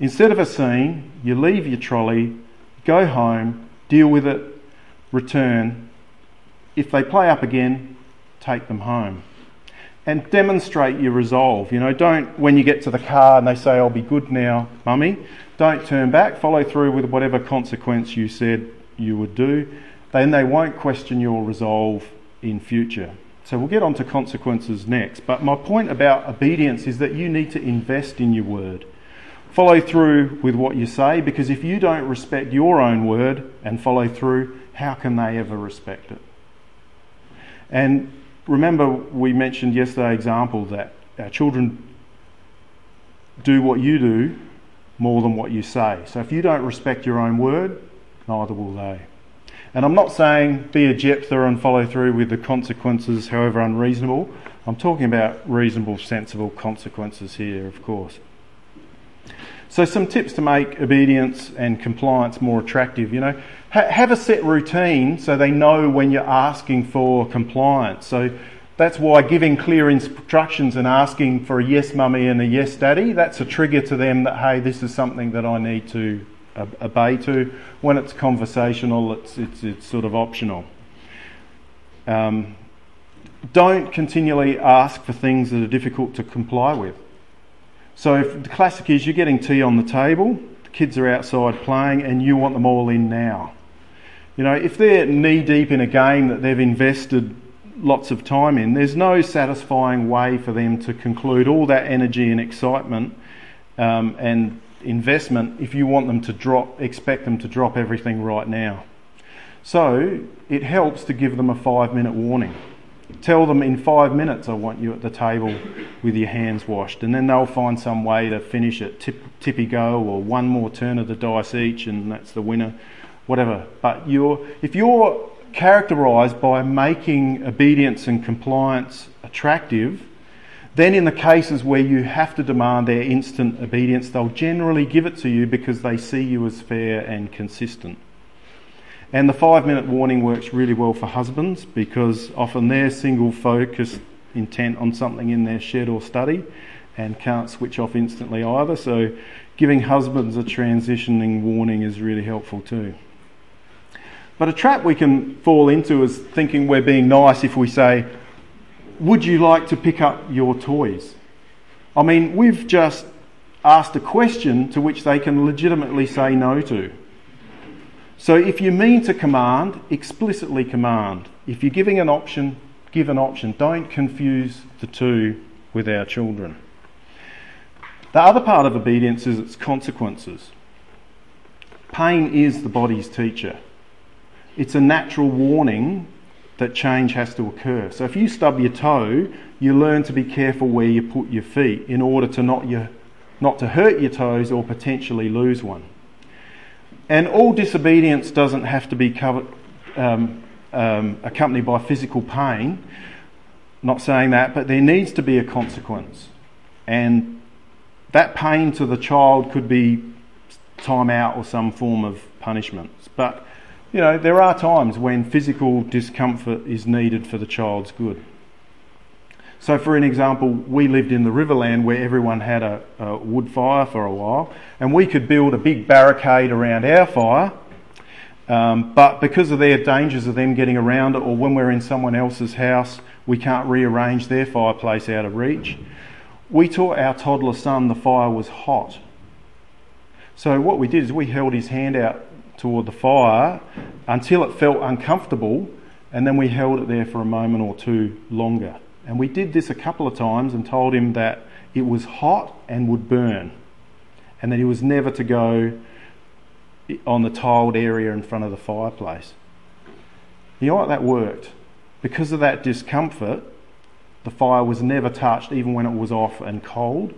[0.00, 2.36] instead of a scene, you leave your trolley,
[2.84, 4.40] go home, deal with it,
[5.12, 5.90] return.
[6.74, 7.96] If they play up again,
[8.40, 9.22] take them home.
[10.04, 11.72] And demonstrate your resolve.
[11.72, 14.30] You know, don't, when you get to the car and they say, I'll be good
[14.30, 15.18] now, mummy,
[15.56, 16.38] don't turn back.
[16.38, 19.66] Follow through with whatever consequence you said you would do.
[20.12, 22.08] Then they won't question your resolve
[22.40, 23.14] in future.
[23.44, 25.20] So we'll get on to consequences next.
[25.26, 28.84] But my point about obedience is that you need to invest in your word.
[29.56, 33.80] Follow through with what you say because if you don't respect your own word and
[33.80, 36.20] follow through, how can they ever respect it?
[37.70, 38.12] And
[38.46, 41.82] remember, we mentioned yesterday example that our children
[43.44, 44.38] do what you do
[44.98, 46.02] more than what you say.
[46.04, 47.82] So if you don't respect your own word,
[48.28, 49.00] neither will they.
[49.72, 54.28] And I'm not saying be a Jephthah and follow through with the consequences, however unreasonable.
[54.66, 58.18] I'm talking about reasonable, sensible consequences here, of course.
[59.68, 63.12] So, some tips to make obedience and compliance more attractive.
[63.12, 68.06] You know, ha- have a set routine so they know when you're asking for compliance.
[68.06, 68.30] So,
[68.76, 73.12] That's why giving clear instructions and asking for a yes mummy and a yes daddy,
[73.14, 76.26] that's a trigger to them that, hey, this is something that I need to
[76.82, 77.52] obey to.
[77.80, 80.64] When it's conversational, it's, it's, it's sort of optional.
[82.06, 82.56] Um,
[83.52, 86.96] don't continually ask for things that are difficult to comply with.
[87.96, 92.02] So the classic is you're getting tea on the table, the kids are outside playing,
[92.02, 93.54] and you want them all in now.
[94.36, 97.34] You know, if they're knee deep in a game that they've invested
[97.78, 102.30] lots of time in, there's no satisfying way for them to conclude all that energy
[102.30, 103.16] and excitement
[103.78, 108.46] um, and investment if you want them to drop, expect them to drop everything right
[108.46, 108.84] now.
[109.62, 112.54] So it helps to give them a five minute warning.
[113.22, 115.54] Tell them in five minutes, I want you at the table
[116.02, 119.66] with your hands washed, and then they'll find some way to finish it tip, tippy
[119.66, 122.74] go or one more turn of the dice each, and that's the winner,
[123.26, 123.66] whatever.
[123.80, 130.02] But you're, if you're characterised by making obedience and compliance attractive,
[130.74, 135.06] then in the cases where you have to demand their instant obedience, they'll generally give
[135.06, 137.98] it to you because they see you as fair and consistent.
[139.16, 143.98] And the five minute warning works really well for husbands because often they're single focused,
[144.34, 146.44] intent on something in their shed or study
[146.98, 148.76] and can't switch off instantly either.
[148.76, 149.16] So
[149.56, 152.92] giving husbands a transitioning warning is really helpful too.
[154.36, 158.04] But a trap we can fall into is thinking we're being nice if we say,
[159.00, 161.14] Would you like to pick up your toys?
[161.96, 163.06] I mean, we've just
[163.64, 166.92] asked a question to which they can legitimately say no to.
[168.18, 171.28] So if you mean to command, explicitly command.
[171.46, 172.56] If you're giving an option,
[172.90, 173.54] give an option.
[173.58, 176.56] Don't confuse the two with our children.
[178.12, 180.50] The other part of obedience is its consequences.
[181.92, 183.58] Pain is the body's teacher.
[184.56, 186.06] It's a natural warning
[186.56, 187.90] that change has to occur.
[187.90, 191.42] So if you stub your toe, you learn to be careful where you put your
[191.42, 192.88] feet in order to not, your,
[193.40, 195.84] not to hurt your toes or potentially lose one.
[197.08, 199.46] And all disobedience doesn't have to be covered,
[199.96, 200.42] um,
[200.72, 202.82] um, accompanied by physical pain.
[203.82, 206.28] Not saying that, but there needs to be a consequence.
[206.86, 207.40] And
[208.12, 210.02] that pain to the child could be
[210.78, 212.90] time out or some form of punishment.
[213.14, 213.46] But,
[213.92, 218.24] you know, there are times when physical discomfort is needed for the child's good.
[219.58, 223.50] So, for an example, we lived in the Riverland where everyone had a, a, wood
[223.50, 227.52] fire for a while, and we could build a big barricade around our fire.
[228.48, 231.80] Um, but because of their dangers of them getting around it, or when we're in
[231.80, 235.78] someone else's house, we can't rearrange their fireplace out of reach.
[236.48, 238.98] We taught our toddler son the fire was hot.
[240.36, 242.24] So, what we did is we held his hand out
[242.56, 243.60] toward the fire
[244.06, 245.68] until it felt uncomfortable,
[246.12, 248.76] and then we held it there for a moment or two longer.
[249.06, 251.42] And we did this a couple of times and told him that
[251.74, 253.52] it was hot and would burn,
[254.42, 255.78] and that he was never to go
[257.06, 259.34] on the tiled area in front of the fireplace.
[260.58, 260.88] You know what?
[260.88, 261.50] That worked.
[262.02, 263.42] Because of that discomfort,
[264.24, 267.14] the fire was never touched, even when it was off and cold.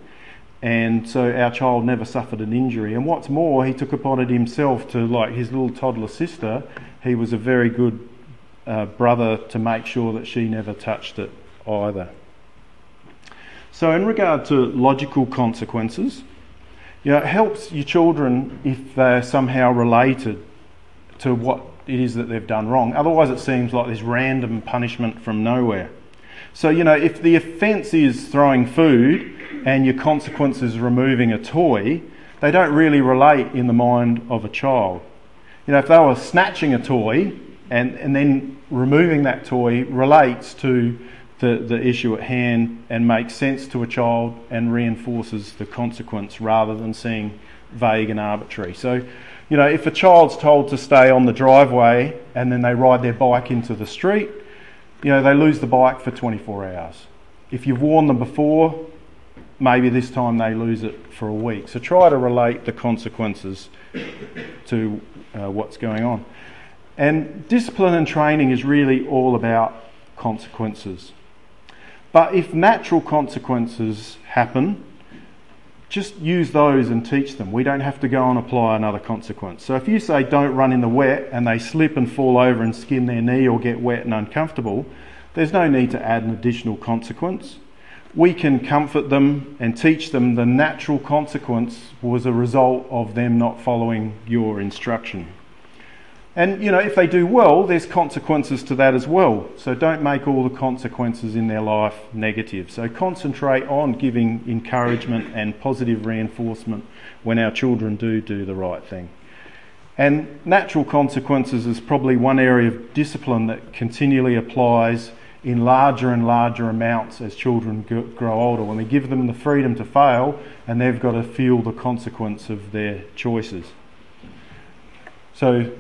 [0.61, 2.95] And so our child never suffered an injury.
[2.95, 6.65] And what's more, he took upon it himself to, like his little toddler sister,
[7.03, 8.09] he was a very good
[8.67, 11.31] uh, brother to make sure that she never touched it
[11.69, 12.09] either.
[13.73, 16.23] So, in regard to logical consequences,
[17.05, 20.45] you know, it helps your children if they're somehow related
[21.21, 22.93] to what it is that they've done wrong.
[22.95, 25.91] Otherwise, it seems like this random punishment from nowhere.
[26.53, 31.39] So, you know, if the offence is throwing food and your consequence is removing a
[31.39, 32.03] toy,
[32.41, 35.01] they don't really relate in the mind of a child.
[35.67, 37.33] You know, if they were snatching a toy
[37.71, 40.99] and, and then removing that toy relates to
[41.41, 46.41] the, the issue at hand and makes sense to a child and reinforces the consequence
[46.41, 47.39] rather than seeing
[47.73, 48.75] vague and arbitrary.
[48.75, 49.07] So,
[49.49, 53.03] you know, if a child's told to stay on the driveway and then they ride
[53.03, 54.31] their bike into the street,
[55.03, 57.07] you know, they lose the bike for 24 hours.
[57.51, 58.87] If you've warned them before,
[59.61, 61.69] maybe this time they lose it for a week.
[61.69, 63.69] So try to relate the consequences
[64.67, 65.01] to
[65.35, 66.25] uh, what's going on.
[66.97, 69.85] And discipline and training is really all about
[70.17, 71.13] consequences.
[72.13, 74.85] But if natural consequences happen,
[75.89, 77.51] just use those and teach them.
[77.51, 79.65] We don't have to go and apply another consequence.
[79.65, 82.63] So if you say don't run in the wet and they slip and fall over
[82.63, 84.85] and skin their knee or get wet and uncomfortable,
[85.35, 87.57] there's no need to add an additional consequence.
[88.15, 93.39] We can comfort them and teach them the natural consequence was a result of them
[93.39, 95.29] not following your instruction.
[96.39, 99.49] And, you know, if they do well, there's consequences to that as well.
[99.57, 102.71] So don't make all the consequences in their life negative.
[102.71, 106.85] So concentrate on giving encouragement and positive reinforcement
[107.25, 109.09] when our children do do the right thing.
[109.99, 115.11] And natural consequences is probably one area of discipline that continually applies
[115.43, 117.83] in larger and larger amounts as children
[118.17, 118.63] grow older.
[118.63, 122.49] When we give them the freedom to fail, and they've got to feel the consequence
[122.49, 123.73] of their choices.
[125.35, 125.73] So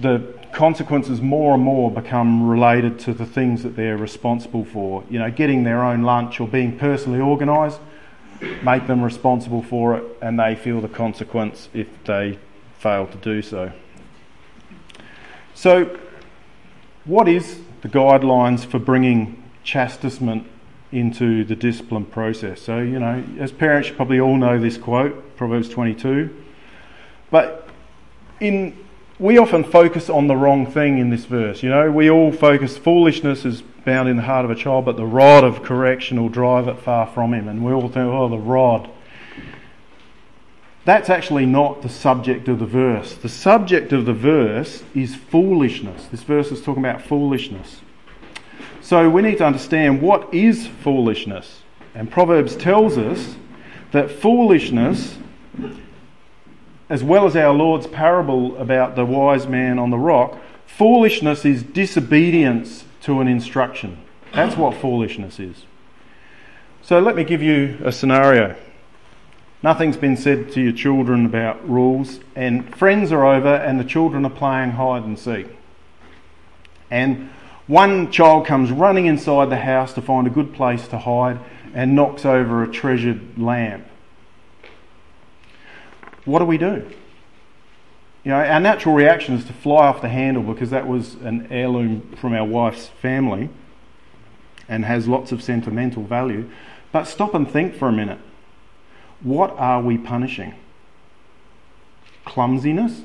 [0.00, 5.04] the consequences more and more become related to the things that they're responsible for.
[5.10, 7.80] You know, getting their own lunch or being personally organised,
[8.62, 12.38] make them responsible for it, and they feel the consequence if they
[12.78, 13.72] fail to do so.
[15.54, 15.98] So,
[17.04, 20.46] what is the guidelines for bringing chastisement
[20.90, 22.60] into the discipline process?
[22.60, 26.44] So, you know, as parents, you probably all know this quote, Proverbs 22.
[27.30, 27.68] But
[28.40, 28.83] in
[29.18, 31.62] we often focus on the wrong thing in this verse.
[31.62, 34.96] You know, we all focus, foolishness is bound in the heart of a child, but
[34.96, 37.48] the rod of correction will drive it far from him.
[37.48, 38.90] And we all think, oh, the rod.
[40.84, 43.14] That's actually not the subject of the verse.
[43.14, 46.06] The subject of the verse is foolishness.
[46.06, 47.80] This verse is talking about foolishness.
[48.80, 51.62] So we need to understand what is foolishness.
[51.94, 53.36] And Proverbs tells us
[53.92, 55.16] that foolishness
[56.88, 61.62] as well as our Lord's parable about the wise man on the rock, foolishness is
[61.62, 63.98] disobedience to an instruction.
[64.32, 65.64] That's what foolishness is.
[66.82, 68.56] So let me give you a scenario.
[69.62, 74.26] Nothing's been said to your children about rules, and friends are over, and the children
[74.26, 75.46] are playing hide and seek.
[76.90, 77.30] And
[77.66, 81.38] one child comes running inside the house to find a good place to hide
[81.72, 83.86] and knocks over a treasured lamp
[86.24, 86.90] what do we do?
[88.24, 91.48] You know, our natural reaction is to fly off the handle because that was an
[91.50, 93.50] heirloom from our wife's family
[94.66, 96.48] and has lots of sentimental value.
[96.90, 98.18] But stop and think for a minute.
[99.20, 100.54] What are we punishing?
[102.24, 103.02] Clumsiness?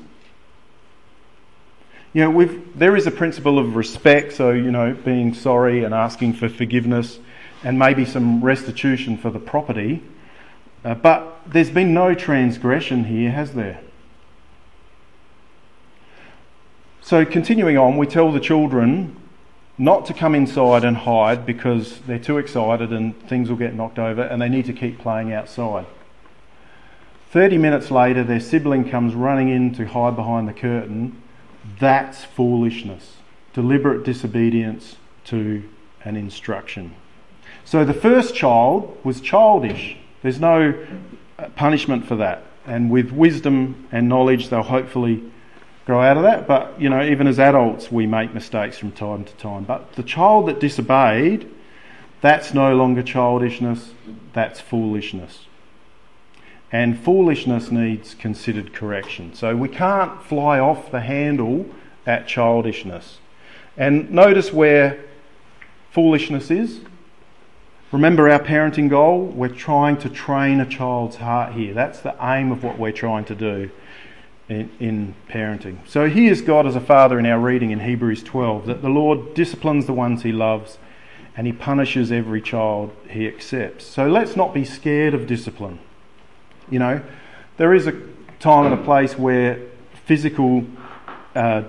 [2.12, 6.32] You know, there is a principle of respect, so, you know, being sorry and asking
[6.32, 7.18] for forgiveness
[7.62, 10.02] and maybe some restitution for the property.
[10.84, 13.80] Uh, but there's been no transgression here, has there?
[17.02, 19.16] So, continuing on, we tell the children
[19.76, 23.98] not to come inside and hide because they're too excited and things will get knocked
[23.98, 25.86] over and they need to keep playing outside.
[27.30, 31.22] 30 minutes later, their sibling comes running in to hide behind the curtain.
[31.78, 33.16] That's foolishness,
[33.54, 35.62] deliberate disobedience to
[36.04, 36.94] an instruction.
[37.64, 39.96] So the first child was childish.
[40.22, 40.74] There's no
[41.38, 42.44] uh, punishment for that.
[42.66, 45.22] And with wisdom and knowledge, they'll hopefully
[45.86, 46.46] grow out of that.
[46.46, 49.64] But, you know, even as adults, we make mistakes from time to time.
[49.64, 51.50] But the child that disobeyed,
[52.20, 53.94] that's no longer childishness,
[54.32, 55.46] that's foolishness.
[56.70, 59.34] And foolishness needs considered correction.
[59.34, 61.66] So we can't fly off the handle
[62.06, 63.18] at childishness.
[63.76, 65.02] And notice where
[65.90, 66.80] foolishness is
[67.92, 69.24] Remember our parenting goal?
[69.24, 71.74] We're trying to train a child's heart here.
[71.74, 73.70] That's the aim of what we're trying to do
[74.48, 75.78] in, in, parenting.
[75.88, 79.34] So here's God as a father in our reading in Hebrews 12 that the Lord
[79.34, 80.78] disciplines the ones he loves
[81.36, 83.86] and he punishes every child he accepts.
[83.86, 85.80] So let's not be scared of discipline.
[86.70, 87.02] You know,
[87.56, 88.00] there is a
[88.38, 89.60] time and a place where
[90.04, 90.64] physical
[91.34, 91.64] uh,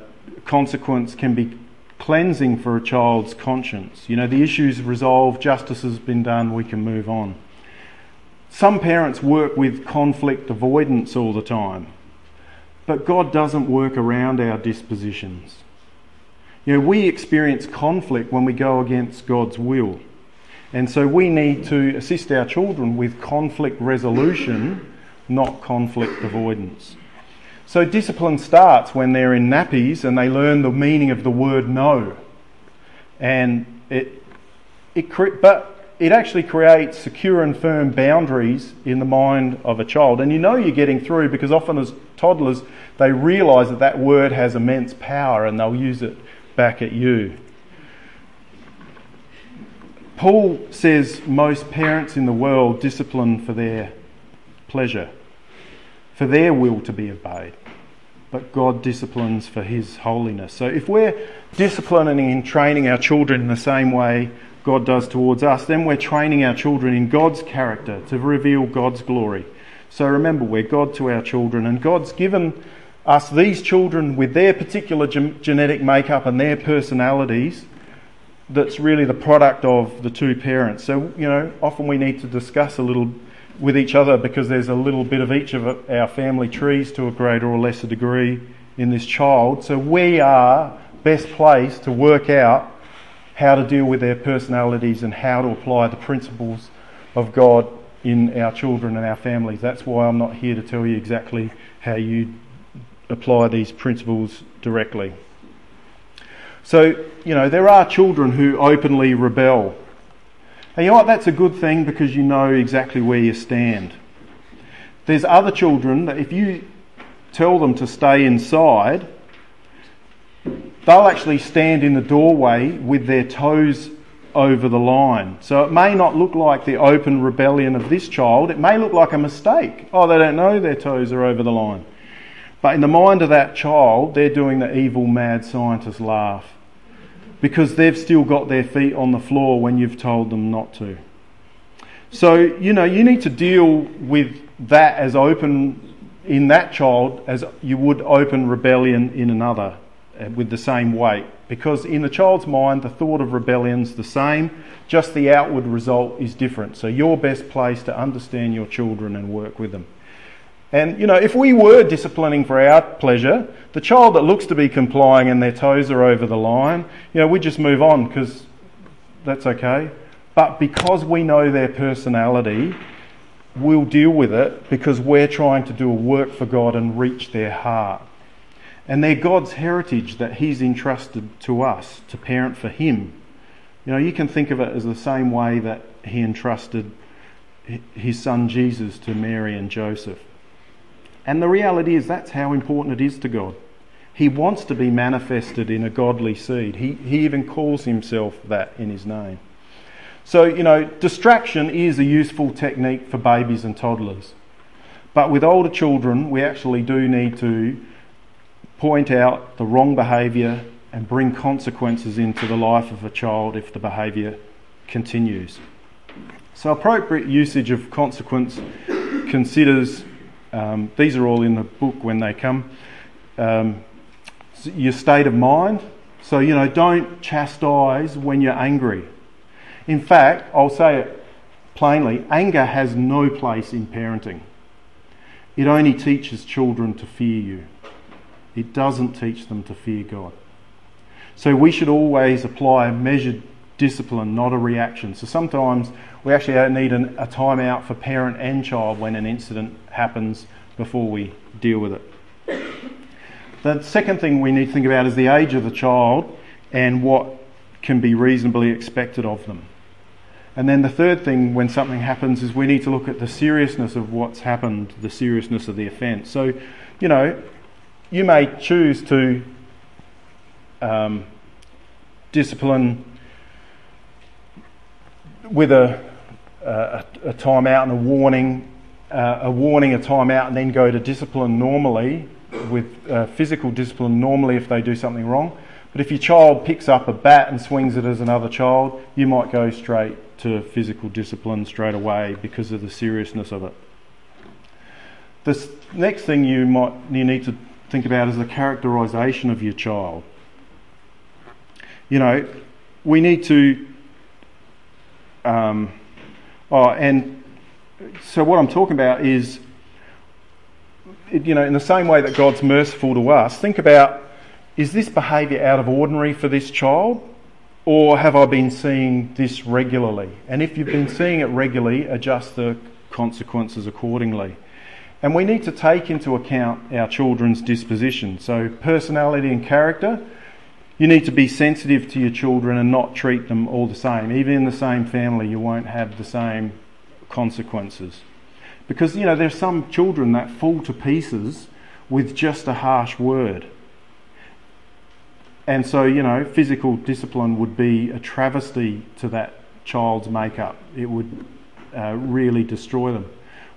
[0.46, 1.58] consequence can be
[2.02, 4.10] cleansing for a child's conscience.
[4.10, 7.36] You know, the issue's resolved, justice has been done, we can move on.
[8.50, 11.86] Some parents work with conflict avoidance all the time,
[12.88, 15.58] but God doesn't work around our dispositions.
[16.66, 20.00] You know, we experience conflict when we go against God's will.
[20.74, 24.92] And so we need to assist our children with conflict resolution,
[25.30, 26.96] not conflict avoidance.
[27.72, 31.70] So discipline starts when they're in nappies and they learn the meaning of the word
[31.70, 32.18] no.
[33.18, 34.22] And it,
[34.94, 39.86] it cre- but it actually creates secure and firm boundaries in the mind of a
[39.86, 40.20] child.
[40.20, 42.62] And you know you're getting through because often as toddlers,
[42.98, 46.18] they realise that that word has immense power and they'll use it
[46.58, 47.38] back at you.
[50.18, 53.94] Paul says most parents in the world discipline for their
[54.68, 55.10] pleasure,
[56.14, 57.54] for their will to be obeyed
[58.32, 60.54] but God disciplines for His holiness.
[60.54, 64.32] So if we're disciplining and training our children in the same way
[64.64, 69.02] God does towards us, then we're training our children in God's character to reveal God's
[69.02, 69.46] glory.
[69.90, 72.64] So remember, we're God to our children, and God's given
[73.06, 77.66] us, these children with their particular gen- genetic makeup and their personalities,
[78.50, 80.84] that's really the product of the two parents.
[80.84, 83.12] So, you know, often we need to discuss a little
[83.60, 87.08] with each other because there's a little bit of each of our family trees to
[87.08, 88.42] a greater or lesser degree
[88.78, 89.64] in this child.
[89.64, 92.72] So we are best placed to work out
[93.36, 96.70] how to deal with their personalities and how to apply the principles
[97.16, 97.68] of God
[98.04, 99.62] in our children and our families.
[99.62, 102.34] That's why I'm not here to tell you exactly how you
[103.10, 105.14] apply these principles directly.
[106.64, 109.76] So, you know, there are children who openly rebel.
[110.76, 111.08] And you know what?
[111.08, 113.94] That's a good thing because you know exactly where you stand.
[115.06, 116.66] There's other children that if you
[117.34, 119.08] tell them to stay inside,
[120.46, 123.90] they'll actually stand in the doorway with their toes
[124.34, 125.38] over the line.
[125.42, 128.94] So it may not look like the open rebellion of this child, it may look
[128.94, 129.90] like a mistake.
[129.92, 131.86] Oh, they don't know their toes are over the line.
[132.62, 136.46] But in the mind of that child, they're doing the evil mad scientist laugh
[137.42, 140.98] because they've still got their feet on the floor when you've told them not to.
[142.12, 144.38] So, you know, you need to deal with
[144.68, 149.78] that as open in that child as you would open rebellion in another
[150.20, 151.26] uh, with the same weight.
[151.48, 156.20] Because in the child's mind, the thought of rebellion's the same, just the outward result
[156.20, 156.78] is different.
[156.78, 159.88] So you're best placed to understand your children and work with them.
[160.72, 164.56] And, you know, if we were disciplining for our pleasure, the child that looks to
[164.56, 168.08] be complying and their toes are over the line, you know, we just move on
[168.08, 168.46] because
[169.26, 169.92] that's okay.
[170.34, 172.74] But because we know their personality,
[173.56, 177.32] we'll deal with it because we're trying to do a work for God and reach
[177.32, 178.02] their heart.
[178.88, 183.14] And they're God's heritage that He's entrusted to us to parent for Him.
[183.86, 186.92] You know, you can think of it as the same way that He entrusted
[187.94, 190.20] His son Jesus to Mary and Joseph.
[191.26, 193.56] And the reality is that's how important it is to God.
[194.14, 196.78] He wants to be manifested in a godly seed.
[196.78, 199.40] He, he even calls himself that in his name.
[200.24, 204.34] So, you know, distraction is a useful technique for babies and toddlers.
[205.14, 207.84] But with older children, we actually do need to
[208.78, 210.64] point out the wrong behaviour
[210.94, 214.38] and bring consequences into the life of a child if the behaviour
[214.88, 215.60] continues.
[216.54, 218.60] So, appropriate usage of consequence
[219.30, 220.04] considers
[220.54, 222.70] um, these are all in the book when they come.
[223.38, 223.84] Um,
[224.66, 225.82] your state of mind.
[226.22, 229.08] So, you know, don't chastise when you're angry.
[229.88, 231.18] In fact, I'll say it
[231.74, 234.42] plainly anger has no place in parenting.
[235.56, 237.68] It only teaches children to fear you,
[238.56, 240.34] it doesn't teach them to fear God.
[241.36, 243.42] So, we should always apply a measured
[243.82, 245.16] discipline, not a reaction.
[245.16, 245.92] So, sometimes
[246.24, 250.46] we actually need an, a time out for parent and child when an incident happens
[250.78, 252.02] before we deal with it.
[253.64, 256.38] The second thing we need to think about is the age of the child
[256.72, 257.26] and what
[257.82, 259.66] can be reasonably expected of them.
[260.56, 263.28] And then the third thing when something happens is we need to look at the
[263.28, 266.30] seriousness of what's happened, the seriousness of the offence.
[266.30, 266.54] So,
[267.00, 267.42] you know,
[268.12, 269.42] you may choose to
[270.84, 271.26] um,
[272.32, 273.11] discipline
[275.50, 276.04] with a,
[276.64, 278.72] a, a time out and a warning
[279.12, 282.28] uh, a warning, a timeout, and then go to discipline normally
[282.70, 285.58] with uh, physical discipline normally if they do something wrong.
[285.92, 289.28] But if your child picks up a bat and swings it as another child, you
[289.28, 293.74] might go straight to physical discipline straight away because of the seriousness of it.
[295.44, 297.56] The next thing you might you need to
[297.90, 300.24] think about is the characterisation of your child.
[302.10, 302.48] You know,
[303.04, 303.88] we need to.
[305.44, 305.92] Um,
[306.72, 307.44] oh, and
[308.24, 309.60] so what I'm talking about is,
[311.32, 314.22] you know, in the same way that God's merciful to us, think about
[314.78, 317.28] is this behaviour out of ordinary for this child?
[317.84, 320.30] Or have I been seeing this regularly?
[320.48, 322.78] And if you've been seeing it regularly, adjust the
[323.10, 324.56] consequences accordingly.
[325.24, 328.40] And we need to take into account our children's disposition.
[328.40, 330.24] So, personality and character,
[331.02, 334.32] you need to be sensitive to your children and not treat them all the same.
[334.32, 336.72] Even in the same family, you won't have the same
[337.28, 338.22] consequences.
[338.88, 341.66] Because, you know, there's some children that fall to pieces
[342.08, 343.66] with just a harsh word.
[345.66, 350.76] And so, you know, physical discipline would be a travesty to that child's makeup.
[350.96, 351.46] It would
[351.98, 353.26] uh, really destroy them.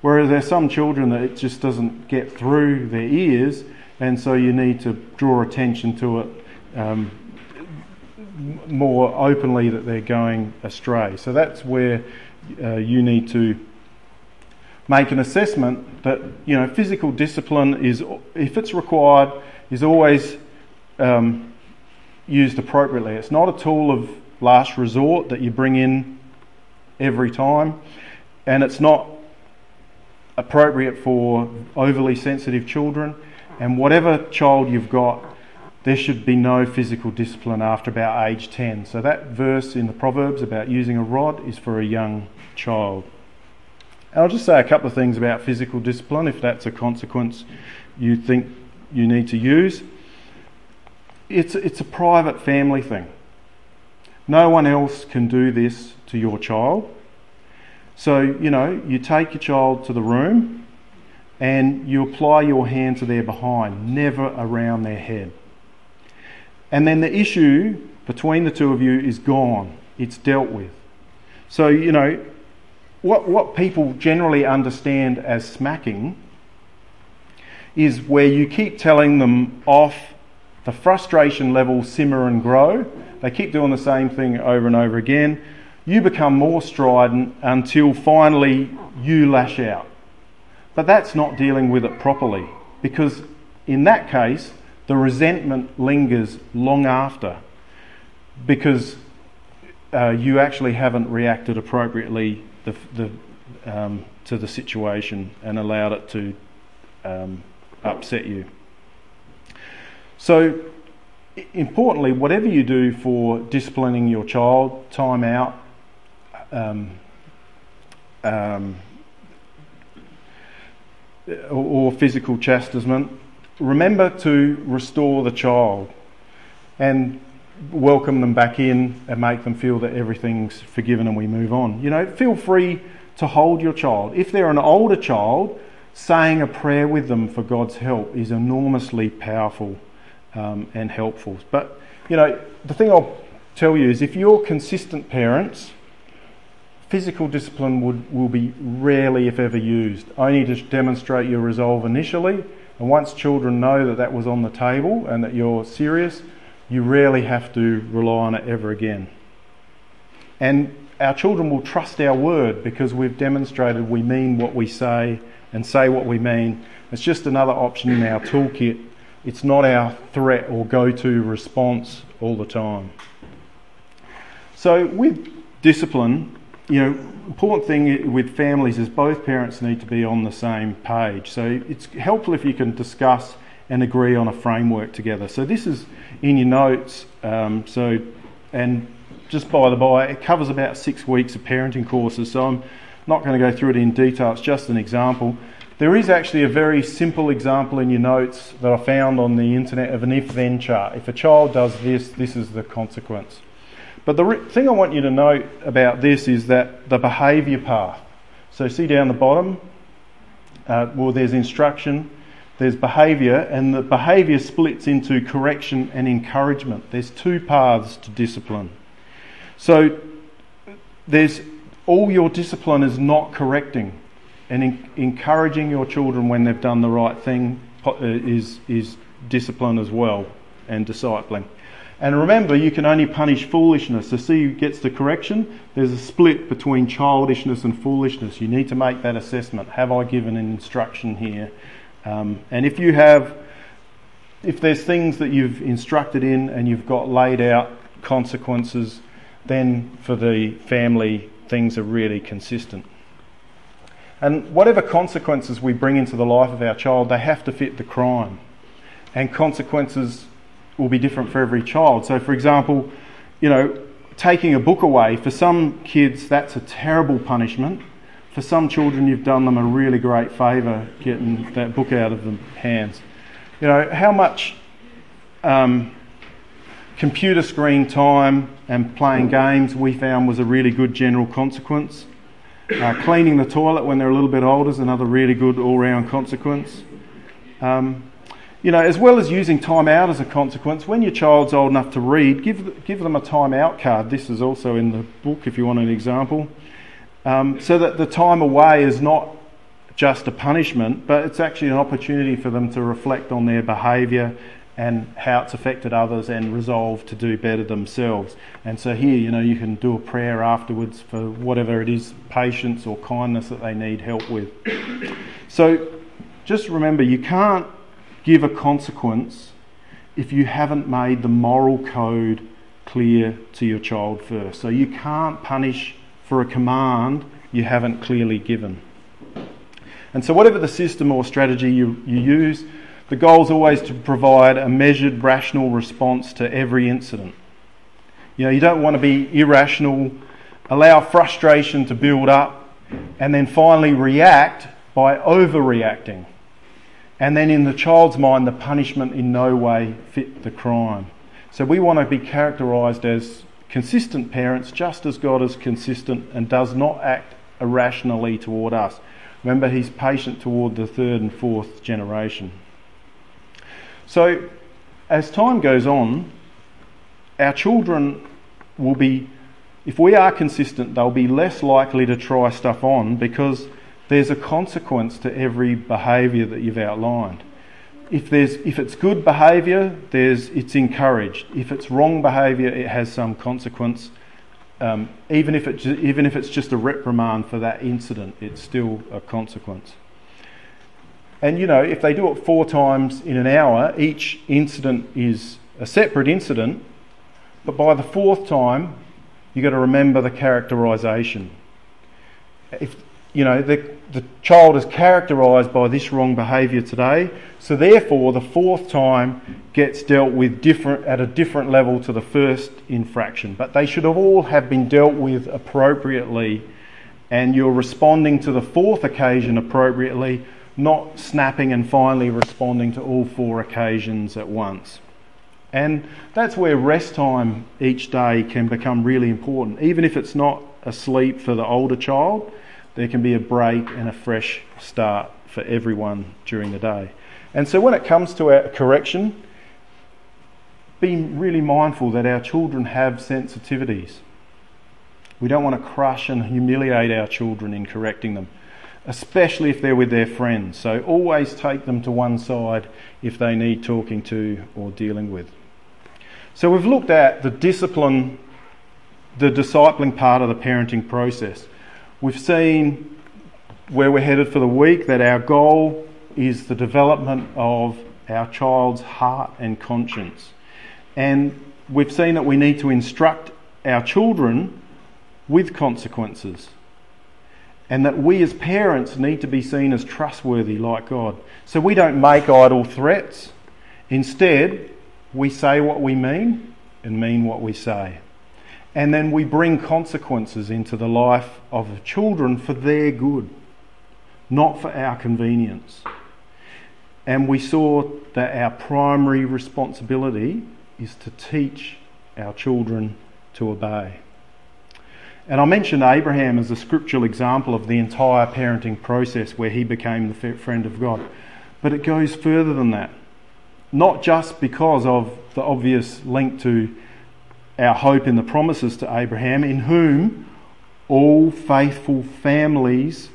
[0.03, 3.65] Whereas there's some children that it just doesn't get through their ears,
[3.99, 6.44] and so you need to draw attention to it
[6.75, 7.11] um,
[8.67, 11.17] more openly that they're going astray.
[11.17, 12.05] So that's where
[12.63, 13.59] uh, you need to
[14.89, 18.03] make an assessment that you know physical discipline is,
[18.35, 19.33] if it's required,
[19.71, 20.37] is always
[20.99, 21.53] um,
[22.27, 23.15] used appropriately.
[23.15, 24.11] It's not a tool of
[24.41, 26.19] last resort that you bring in
[27.01, 27.81] every time,
[28.47, 29.09] and it's not
[30.37, 33.15] appropriate for overly sensitive children.
[33.61, 35.25] And whatever child you've got,
[35.85, 38.87] there should be no physical discipline after about age 10.
[38.87, 42.27] So that verse in the Proverbs about using a rod is for a young
[42.57, 43.05] child.
[44.15, 47.45] I'll just say a couple of things about physical discipline if that's a consequence
[47.99, 48.47] you think
[48.93, 49.83] you need to use.
[51.29, 53.07] It's, it's a private family thing.
[54.27, 56.95] No one else can do this to your child.
[57.95, 60.67] So, you know, you take your child to the room
[61.39, 65.33] and you apply your hand to their behind, never around their head.
[66.71, 70.71] And then the issue between the two of you is gone, it's dealt with.
[71.49, 72.25] So, you know,
[73.03, 76.17] what, what people generally understand as smacking
[77.77, 79.97] is where you keep telling them off,
[80.65, 82.91] the frustration levels simmer and grow.
[83.21, 85.43] They keep doing the same thing over and over again
[85.87, 88.71] you become more strident until finally
[89.03, 89.87] you lash out.
[90.75, 92.49] But that's not dealing with it properly
[92.83, 93.23] because
[93.67, 94.53] in that case,
[94.87, 97.39] the resentment lingers long after
[98.47, 98.97] because
[99.93, 103.11] uh, you actually haven't reacted appropriately the, the,
[103.65, 106.35] um, to the situation and allowed it to
[107.05, 107.43] um,
[107.83, 108.45] upset you.
[110.19, 110.59] So,
[111.53, 115.61] importantly, whatever you do for disciplining your child, time out,
[116.51, 116.91] um,
[118.23, 118.77] um,
[121.51, 123.11] or physical chastisement,
[123.61, 125.93] remember to restore the child
[126.79, 127.21] and
[127.71, 131.81] welcome them back in and make them feel that everything's forgiven and we move on.
[131.81, 132.83] You know, feel free
[133.17, 134.15] to hold your child.
[134.15, 135.61] If they're an older child,
[135.93, 139.79] saying a prayer with them for God's help is enormously powerful
[140.35, 141.39] um, and helpful.
[141.53, 143.17] But, you know, the thing I'll
[143.55, 145.71] tell you is if you're consistent parents,
[146.89, 152.45] physical discipline would, will be rarely, if ever, used, only to demonstrate your resolve initially.
[152.79, 156.23] And once children know that that was on the table and that you're serious,
[156.69, 159.09] you rarely have to rely on it ever again.
[160.41, 165.21] And our children will trust our word because we've demonstrated we mean what we say
[165.53, 166.65] and say what we mean.
[166.91, 168.85] It's just another option in our toolkit.
[169.25, 172.91] It's not our threat or go to response all the time.
[174.55, 175.29] So, with
[175.63, 176.37] discipline,
[176.69, 180.75] you know, important thing with families is both parents need to be on the same
[180.77, 181.31] page.
[181.31, 183.37] So it's helpful if you can discuss
[183.69, 185.29] and agree on a framework together.
[185.29, 185.87] So this is
[186.23, 187.07] in your notes.
[187.23, 187.99] Um, so
[188.53, 188.87] and
[189.29, 192.31] just by the by, it covers about six weeks of parenting courses.
[192.33, 192.63] So I'm
[193.07, 194.33] not going to go through it in detail.
[194.33, 195.37] It's just an example.
[195.79, 199.57] There is actually a very simple example in your notes that I found on the
[199.57, 200.97] internet of an if-then chart.
[200.97, 203.41] If a child does this, this is the consequence.
[204.05, 208.01] But the thing I want you to note about this is that the behaviour path.
[208.51, 209.61] So, see down the bottom,
[210.69, 212.11] uh, well, there's instruction,
[212.59, 216.91] there's behaviour, and the behaviour splits into correction and encouragement.
[216.91, 218.71] There's two paths to discipline.
[219.57, 219.99] So,
[221.09, 221.41] there's
[221.87, 223.99] all your discipline is not correcting,
[224.51, 228.97] and in, encouraging your children when they've done the right thing uh, is, is
[229.29, 230.27] discipline as well
[230.69, 231.45] and discipling.
[232.05, 234.11] And remember, you can only punish foolishness.
[234.11, 238.43] To see who gets the correction, there's a split between childishness and foolishness.
[238.43, 239.71] You need to make that assessment.
[239.71, 241.51] Have I given an instruction here?
[242.05, 243.35] Um, and if you have,
[244.43, 247.71] if there's things that you've instructed in and you've got laid out
[248.03, 249.01] consequences,
[249.47, 252.85] then for the family, things are really consistent.
[254.21, 257.79] And whatever consequences we bring into the life of our child, they have to fit
[257.79, 258.41] the crime.
[259.15, 260.27] And consequences
[260.79, 262.07] will be different for every child.
[262.07, 262.91] So, for example,
[263.41, 263.79] you know,
[264.17, 267.83] taking a book away, for some kids, that's a terrible punishment.
[268.33, 272.25] For some children, you've done them a really great favour getting that book out of
[272.25, 273.01] their hands.
[273.61, 274.57] You know, how much
[275.45, 275.95] um,
[276.97, 282.07] computer screen time and playing games we found was a really good general consequence.
[282.71, 285.79] Uh, cleaning the toilet when they're a little bit older is another really good all
[285.79, 286.83] round consequence.
[287.61, 288.11] Um,
[288.65, 291.71] you know, as well as using time out as a consequence, when your child's old
[291.71, 294.09] enough to read, give, give them a time out card.
[294.09, 296.49] This is also in the book if you want an example.
[297.27, 299.37] Um, so that the time away is not
[299.97, 304.35] just a punishment, but it's actually an opportunity for them to reflect on their behaviour
[304.79, 308.35] and how it's affected others and resolve to do better themselves.
[308.65, 312.15] And so here, you know, you can do a prayer afterwards for whatever it is,
[312.31, 314.51] patience or kindness that they need help with.
[315.49, 316.01] So
[316.47, 317.67] just remember, you can't
[318.25, 319.53] give a consequence
[320.17, 322.47] if you haven't made the moral code
[322.87, 324.61] clear to your child first.
[324.61, 325.95] So you can't punish
[326.25, 328.81] for a command you haven't clearly given.
[330.13, 332.65] And so, whatever the system or strategy you, you use,
[333.09, 337.35] the goal is always to provide a measured, rational response to every incident.
[338.37, 340.11] You know, you don't want to be irrational,
[340.71, 342.69] allow frustration to build up,
[343.19, 346.27] and then finally react by overreacting.
[347.25, 351.07] And then in the child's mind, the punishment in no way fit the crime.
[351.51, 356.51] So we want to be characterised as consistent parents, just as God is consistent and
[356.51, 359.01] does not act irrationally toward us.
[359.43, 362.53] Remember, He's patient toward the third and fourth generation.
[364.05, 364.51] So,
[365.09, 366.31] as time goes on,
[367.39, 368.23] our children
[368.77, 369.31] will be,
[369.87, 373.67] if we are consistent, they'll be less likely to try stuff on because
[374.09, 377.43] there's a consequence to every behaviour that you've outlined.
[378.11, 381.47] If, there's, if it's good behaviour, there's, it's encouraged.
[381.55, 384.11] If it's wrong behaviour, it has some consequence.
[384.81, 389.03] Um, even, if it, even if it's just a reprimand for that incident, it's still
[389.11, 389.95] a consequence.
[391.41, 395.59] And you know, if they do it four times in an hour, each incident is
[395.79, 396.85] a separate incident,
[397.65, 398.97] but by the fourth time,
[399.53, 401.51] you've got to remember the characterisation.
[402.81, 402.97] If
[403.35, 408.41] you know the, the child is characterised by this wrong behaviour today, so therefore the
[408.41, 413.55] fourth time gets dealt with different at a different level to the first infraction.
[413.55, 416.63] But they should have all have been dealt with appropriately,
[417.31, 423.25] and you're responding to the fourth occasion appropriately not snapping and finally responding to all
[423.25, 425.01] four occasions at once.
[425.73, 429.83] And that's where rest time each day can become really important.
[429.83, 432.53] Even if it's not asleep for the older child,
[432.95, 437.11] there can be a break and a fresh start for everyone during the day.
[437.53, 439.43] And so when it comes to our correction,
[441.01, 444.19] be really mindful that our children have sensitivities.
[445.41, 448.49] We don't want to crush and humiliate our children in correcting them
[449.07, 450.79] especially if they're with their friends.
[450.79, 452.89] So always take them to one side
[453.23, 455.51] if they need talking to or dealing with.
[456.55, 458.39] So we've looked at the discipline,
[459.39, 461.67] the discipling part of the parenting process.
[462.25, 463.19] We've seen
[463.91, 467.99] where we're headed for the week, that our goal is the development of
[468.31, 470.55] our child's heart and conscience.
[471.17, 473.51] And we've seen that we need to instruct
[473.85, 474.81] our children
[475.49, 476.71] with consequences
[477.91, 481.37] and that we as parents need to be seen as trustworthy like God.
[481.67, 483.53] So we don't make idle threats.
[484.09, 484.89] Instead,
[485.35, 488.21] we say what we mean and mean what we say.
[488.95, 493.51] And then we bring consequences into the life of the children for their good,
[494.49, 496.03] not for our convenience.
[497.27, 500.63] And we saw that our primary responsibility
[500.99, 501.97] is to teach
[502.37, 503.17] our children
[503.55, 504.19] to obey.
[505.49, 509.85] And I mentioned Abraham as a scriptural example of the entire parenting process where he
[509.85, 511.21] became the friend of God.
[511.83, 513.11] But it goes further than that.
[513.93, 516.95] Not just because of the obvious link to
[517.79, 520.49] our hope in the promises to Abraham, in whom
[521.09, 523.29] all faithful families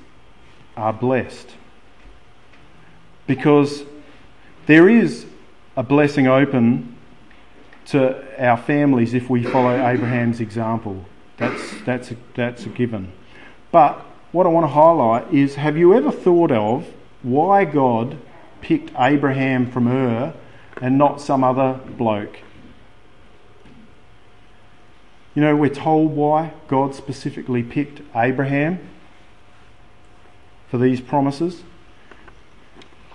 [0.78, 1.50] are blessed.
[3.28, 3.84] Because
[4.66, 5.26] there is
[5.76, 6.96] a blessing open
[7.88, 11.04] to our families if we follow Abraham's example.
[11.38, 13.12] That's, that's, a, that's a given.
[13.72, 16.86] But what I want to highlight is have you ever thought of
[17.24, 18.18] why God
[18.62, 20.34] picked Abraham from Ur
[20.82, 22.40] and not some other bloke?
[25.40, 28.78] You know, we're told why God specifically picked Abraham
[30.68, 31.64] for these promises.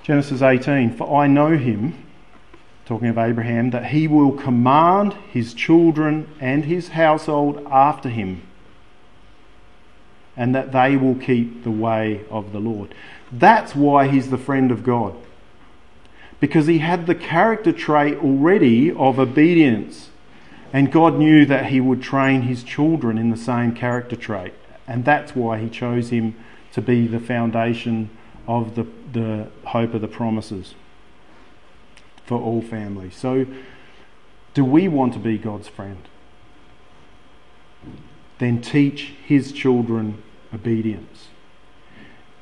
[0.03, 2.03] Genesis 18 For I know him
[2.87, 8.41] talking of Abraham, that he will command his children and his household after him,
[10.35, 12.95] and that they will keep the way of the Lord.
[13.31, 15.15] That's why he's the friend of God.
[16.41, 20.09] Because he had the character trait already of obedience,
[20.75, 24.55] and God knew that he would train his children in the same character trait.
[24.89, 26.35] And that's why he chose him
[26.73, 28.11] to be the foundation
[28.49, 30.75] of the, the hope of the promises
[32.27, 33.15] for all families.
[33.15, 33.47] So,
[34.53, 36.09] do we want to be God's friend?
[38.39, 41.29] Then teach his children obedience.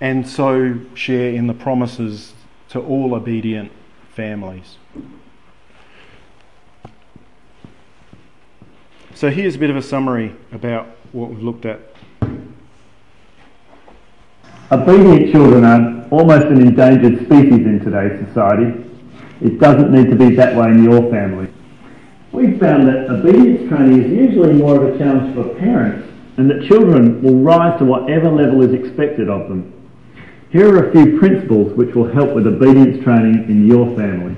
[0.01, 2.33] And so share in the promises
[2.71, 3.73] to all obedient
[4.11, 4.79] families.
[9.23, 11.81] So here's a bit of a summary about what we've looked at.
[14.73, 18.85] Obedient children are almost an endangered species in today's society.
[19.41, 21.47] It doesn't need to be that way in your family.
[22.33, 26.67] We've found that obedience training is usually more of a challenge for parents and that
[26.67, 29.73] children will rise to whatever level is expected of them.
[30.51, 34.37] Here are a few principles which will help with obedience training in your family.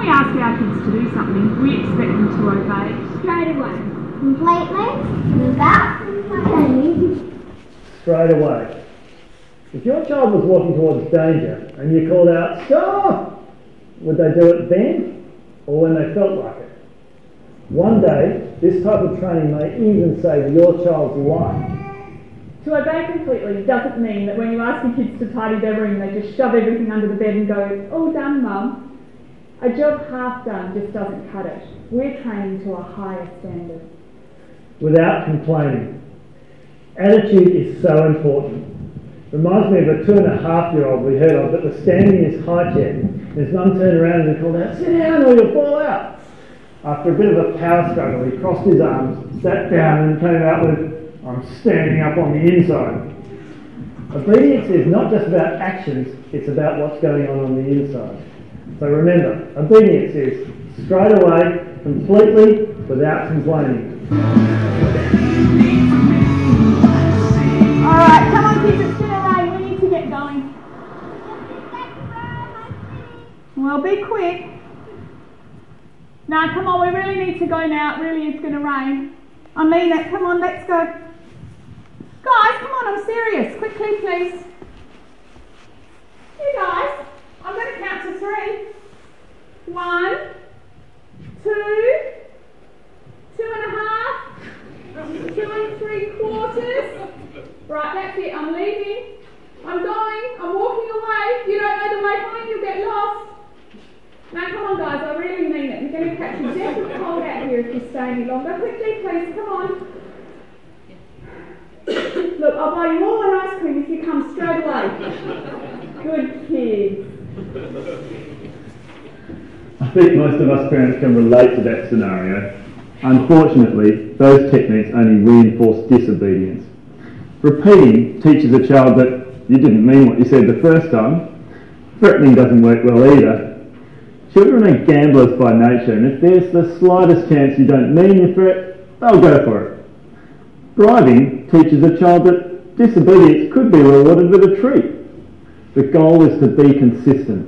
[0.00, 3.20] When we ask our kids to do something, we expect them to obey.
[3.20, 3.76] Straight away.
[4.16, 4.88] Completely.
[5.46, 7.52] Without complaining.
[8.00, 8.84] Straight away.
[9.74, 13.44] If your child was walking towards danger and you called out, stop,
[14.00, 15.30] would they do it then
[15.66, 16.70] or when they felt like it?
[17.68, 21.78] One day, this type of training may even save your child's life.
[22.64, 26.00] To obey completely doesn't mean that when you ask your kids to tidy their room,
[26.00, 28.89] they just shove everything under the bed and go, all done, mum.
[29.62, 31.62] A job half done just doesn't cut it.
[31.90, 33.82] We're training to a higher standard.
[34.80, 36.00] Without complaining.
[36.96, 38.66] Attitude is so important.
[39.32, 41.76] Reminds me of a two and a half year old we heard of that was
[41.82, 42.94] standing in his high chair.
[43.34, 46.18] His mum turned around and called out, Sit down or you'll fall out.
[46.82, 50.42] After a bit of a power struggle, he crossed his arms, sat down, and came
[50.42, 53.14] out with, I'm standing up on the inside.
[54.16, 58.29] Obedience is not just about actions, it's about what's going on on the inside.
[58.80, 60.48] So remember, obedience is
[60.86, 64.08] straight away, completely, without complaining.
[67.84, 69.50] Alright, come on kids, it's.
[69.50, 70.54] We need to get going.
[73.56, 74.46] Well, be quick.
[76.26, 78.00] Now, come on, we really need to go now.
[78.00, 79.14] It really is gonna rain.
[79.56, 80.08] I mean it.
[80.08, 80.86] Come on, let's go.
[82.22, 83.58] Guys, come on, I'm serious.
[83.58, 84.42] Quickly, please.
[86.38, 87.06] You guys,
[87.44, 88.68] I'm going to count to three.
[89.66, 90.16] One,
[91.42, 92.00] two,
[93.36, 94.14] two and a half,
[95.34, 97.10] two and three quarters.
[97.68, 98.34] Right, that's it.
[98.34, 99.18] I'm leaving.
[99.64, 100.38] I'm going.
[100.40, 101.42] I'm walking away.
[101.46, 103.28] You don't know the way home, you'll get lost.
[104.32, 105.82] Now, come on, guys, I really mean it.
[105.82, 108.58] You're going to catch a death of cold out here if you stay any longer.
[108.58, 109.86] Quickly, please, come on.
[111.86, 116.02] Look, I'll buy you all an ice cream if you come straight away.
[116.02, 117.19] Good kids.
[119.80, 122.56] I think most of us parents can relate to that scenario.
[123.02, 126.66] Unfortunately, those techniques only reinforce disobedience.
[127.40, 131.28] Repeating teaches a child that you didn't mean what you said the first time.
[131.98, 133.66] Threatening doesn't work well either.
[134.34, 138.34] Children are gamblers by nature, and if there's the slightest chance you don't mean your
[138.34, 139.86] threat, they'll go for it.
[140.76, 144.99] Bribing teaches a child that disobedience could be rewarded with a treat.
[145.74, 147.46] The goal is to be consistent.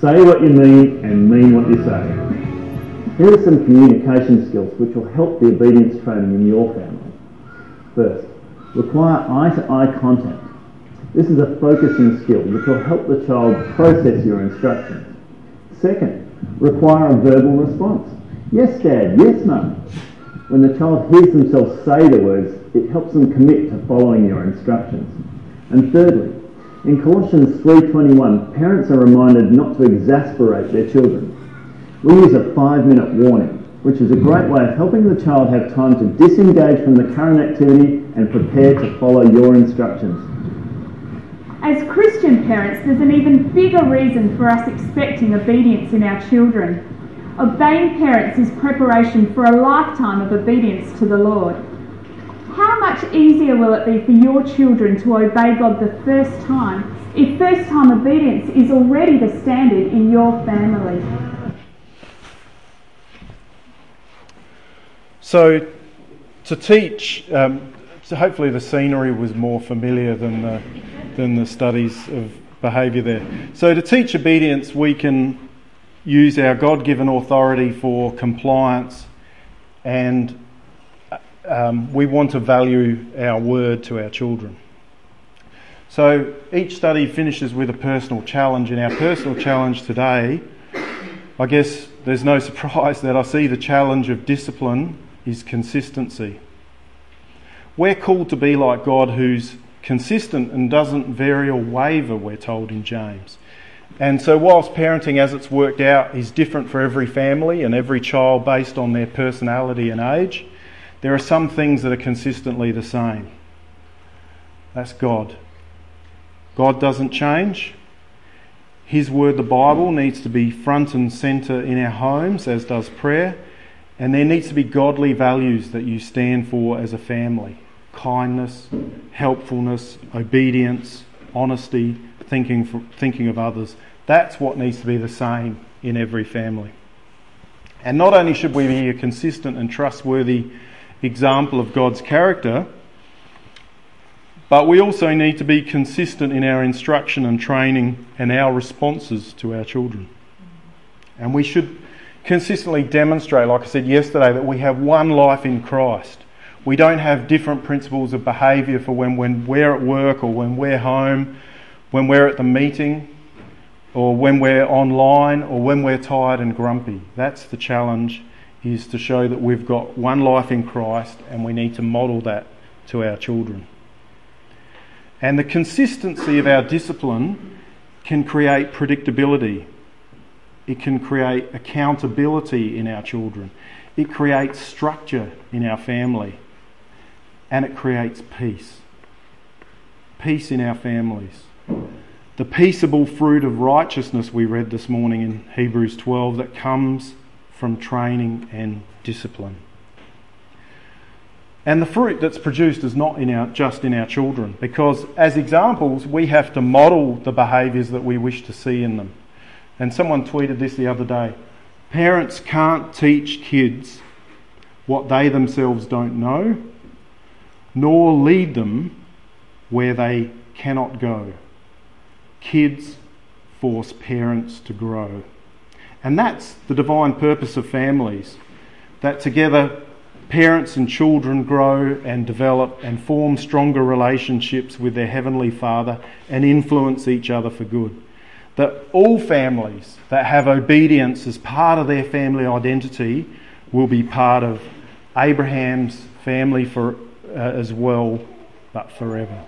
[0.00, 2.28] Say what you mean and mean what you say.
[3.18, 7.12] Here are some communication skills which will help the obedience training in your family.
[7.94, 8.28] First,
[8.74, 10.42] require eye-to-eye contact.
[11.14, 15.16] This is a focusing skill which will help the child process your instructions.
[15.80, 18.08] Second, require a verbal response.
[18.52, 19.18] Yes, Dad.
[19.18, 19.74] Yes, Mum.
[20.48, 24.44] When the child hears themselves say the words, it helps them commit to following your
[24.44, 25.12] instructions.
[25.70, 26.37] And thirdly,
[26.84, 31.34] in Colossians 3.21, parents are reminded not to exasperate their children.
[32.04, 35.74] We use a five-minute warning, which is a great way of helping the child have
[35.74, 40.24] time to disengage from the current activity and prepare to follow your instructions.
[41.62, 46.84] As Christian parents, there's an even bigger reason for us expecting obedience in our children.
[47.40, 51.56] Obeying parents is preparation for a lifetime of obedience to the Lord.
[52.58, 56.92] How much easier will it be for your children to obey God the first time
[57.14, 61.00] if first time obedience is already the standard in your family?
[65.20, 65.68] So,
[66.46, 70.60] to teach, um, so hopefully the scenery was more familiar than the,
[71.14, 73.48] than the studies of behaviour there.
[73.54, 75.48] So, to teach obedience, we can
[76.04, 79.06] use our God given authority for compliance
[79.84, 80.36] and
[81.48, 84.56] um, we want to value our word to our children.
[85.88, 90.40] So each study finishes with a personal challenge, and our personal challenge today,
[91.38, 96.40] I guess there's no surprise that I see the challenge of discipline is consistency.
[97.76, 102.70] We're called to be like God who's consistent and doesn't vary or waver, we're told
[102.70, 103.38] in James.
[104.00, 108.00] And so, whilst parenting as it's worked out is different for every family and every
[108.00, 110.44] child based on their personality and age,
[111.00, 113.30] there are some things that are consistently the same.
[114.74, 115.36] That's God.
[116.56, 117.74] God doesn't change.
[118.84, 122.88] His word, the Bible, needs to be front and centre in our homes, as does
[122.88, 123.36] prayer.
[123.98, 127.58] And there needs to be godly values that you stand for as a family
[127.92, 128.68] kindness,
[129.10, 133.74] helpfulness, obedience, honesty, thinking, for, thinking of others.
[134.06, 136.70] That's what needs to be the same in every family.
[137.82, 140.50] And not only should we be a consistent and trustworthy
[141.02, 142.66] example of God's character,
[144.48, 149.32] but we also need to be consistent in our instruction and training and our responses
[149.34, 150.08] to our children.
[151.18, 151.76] And we should
[152.24, 156.20] consistently demonstrate, like I said yesterday, that we have one life in Christ.
[156.64, 160.56] We don't have different principles of behaviour for when, when we're at work or when
[160.56, 161.40] we're home,
[161.90, 163.14] when we're at the meeting,
[163.94, 167.00] or when we're online, or when we're tired and grumpy.
[167.16, 168.22] That's the challenge,
[168.64, 172.20] is to show that we've got one life in Christ and we need to model
[172.22, 172.46] that
[172.88, 173.66] to our children.
[175.20, 177.58] And the consistency of our discipline
[178.04, 179.66] can create predictability
[180.68, 183.50] it can create accountability in our children.
[183.96, 186.38] It creates structure in our family.
[187.50, 188.80] And it creates peace.
[190.18, 191.44] Peace in our families.
[192.36, 197.14] The peaceable fruit of righteousness we read this morning in Hebrews 12 that comes
[197.58, 199.56] from training and discipline.
[201.66, 205.36] And the fruit that's produced is not in our, just in our children, because as
[205.36, 209.12] examples, we have to model the behaviours that we wish to see in them.
[209.78, 211.34] And someone tweeted this the other day
[211.90, 214.00] parents can't teach kids
[214.86, 216.62] what they themselves don't know,
[217.74, 219.04] nor lead them
[219.68, 221.32] where they cannot go.
[222.40, 222.96] Kids
[223.60, 225.22] force parents to grow.
[226.02, 228.36] And that's the divine purpose of families
[229.00, 229.82] that together
[230.28, 236.44] parents and children grow and develop and form stronger relationships with their Heavenly Father and
[236.44, 238.02] influence each other for good
[238.58, 243.24] that all families that have obedience as part of their family identity
[243.70, 244.60] will be part of
[245.16, 246.96] Abraham's family for,
[247.28, 248.18] uh, as well,
[248.72, 249.44] but forever.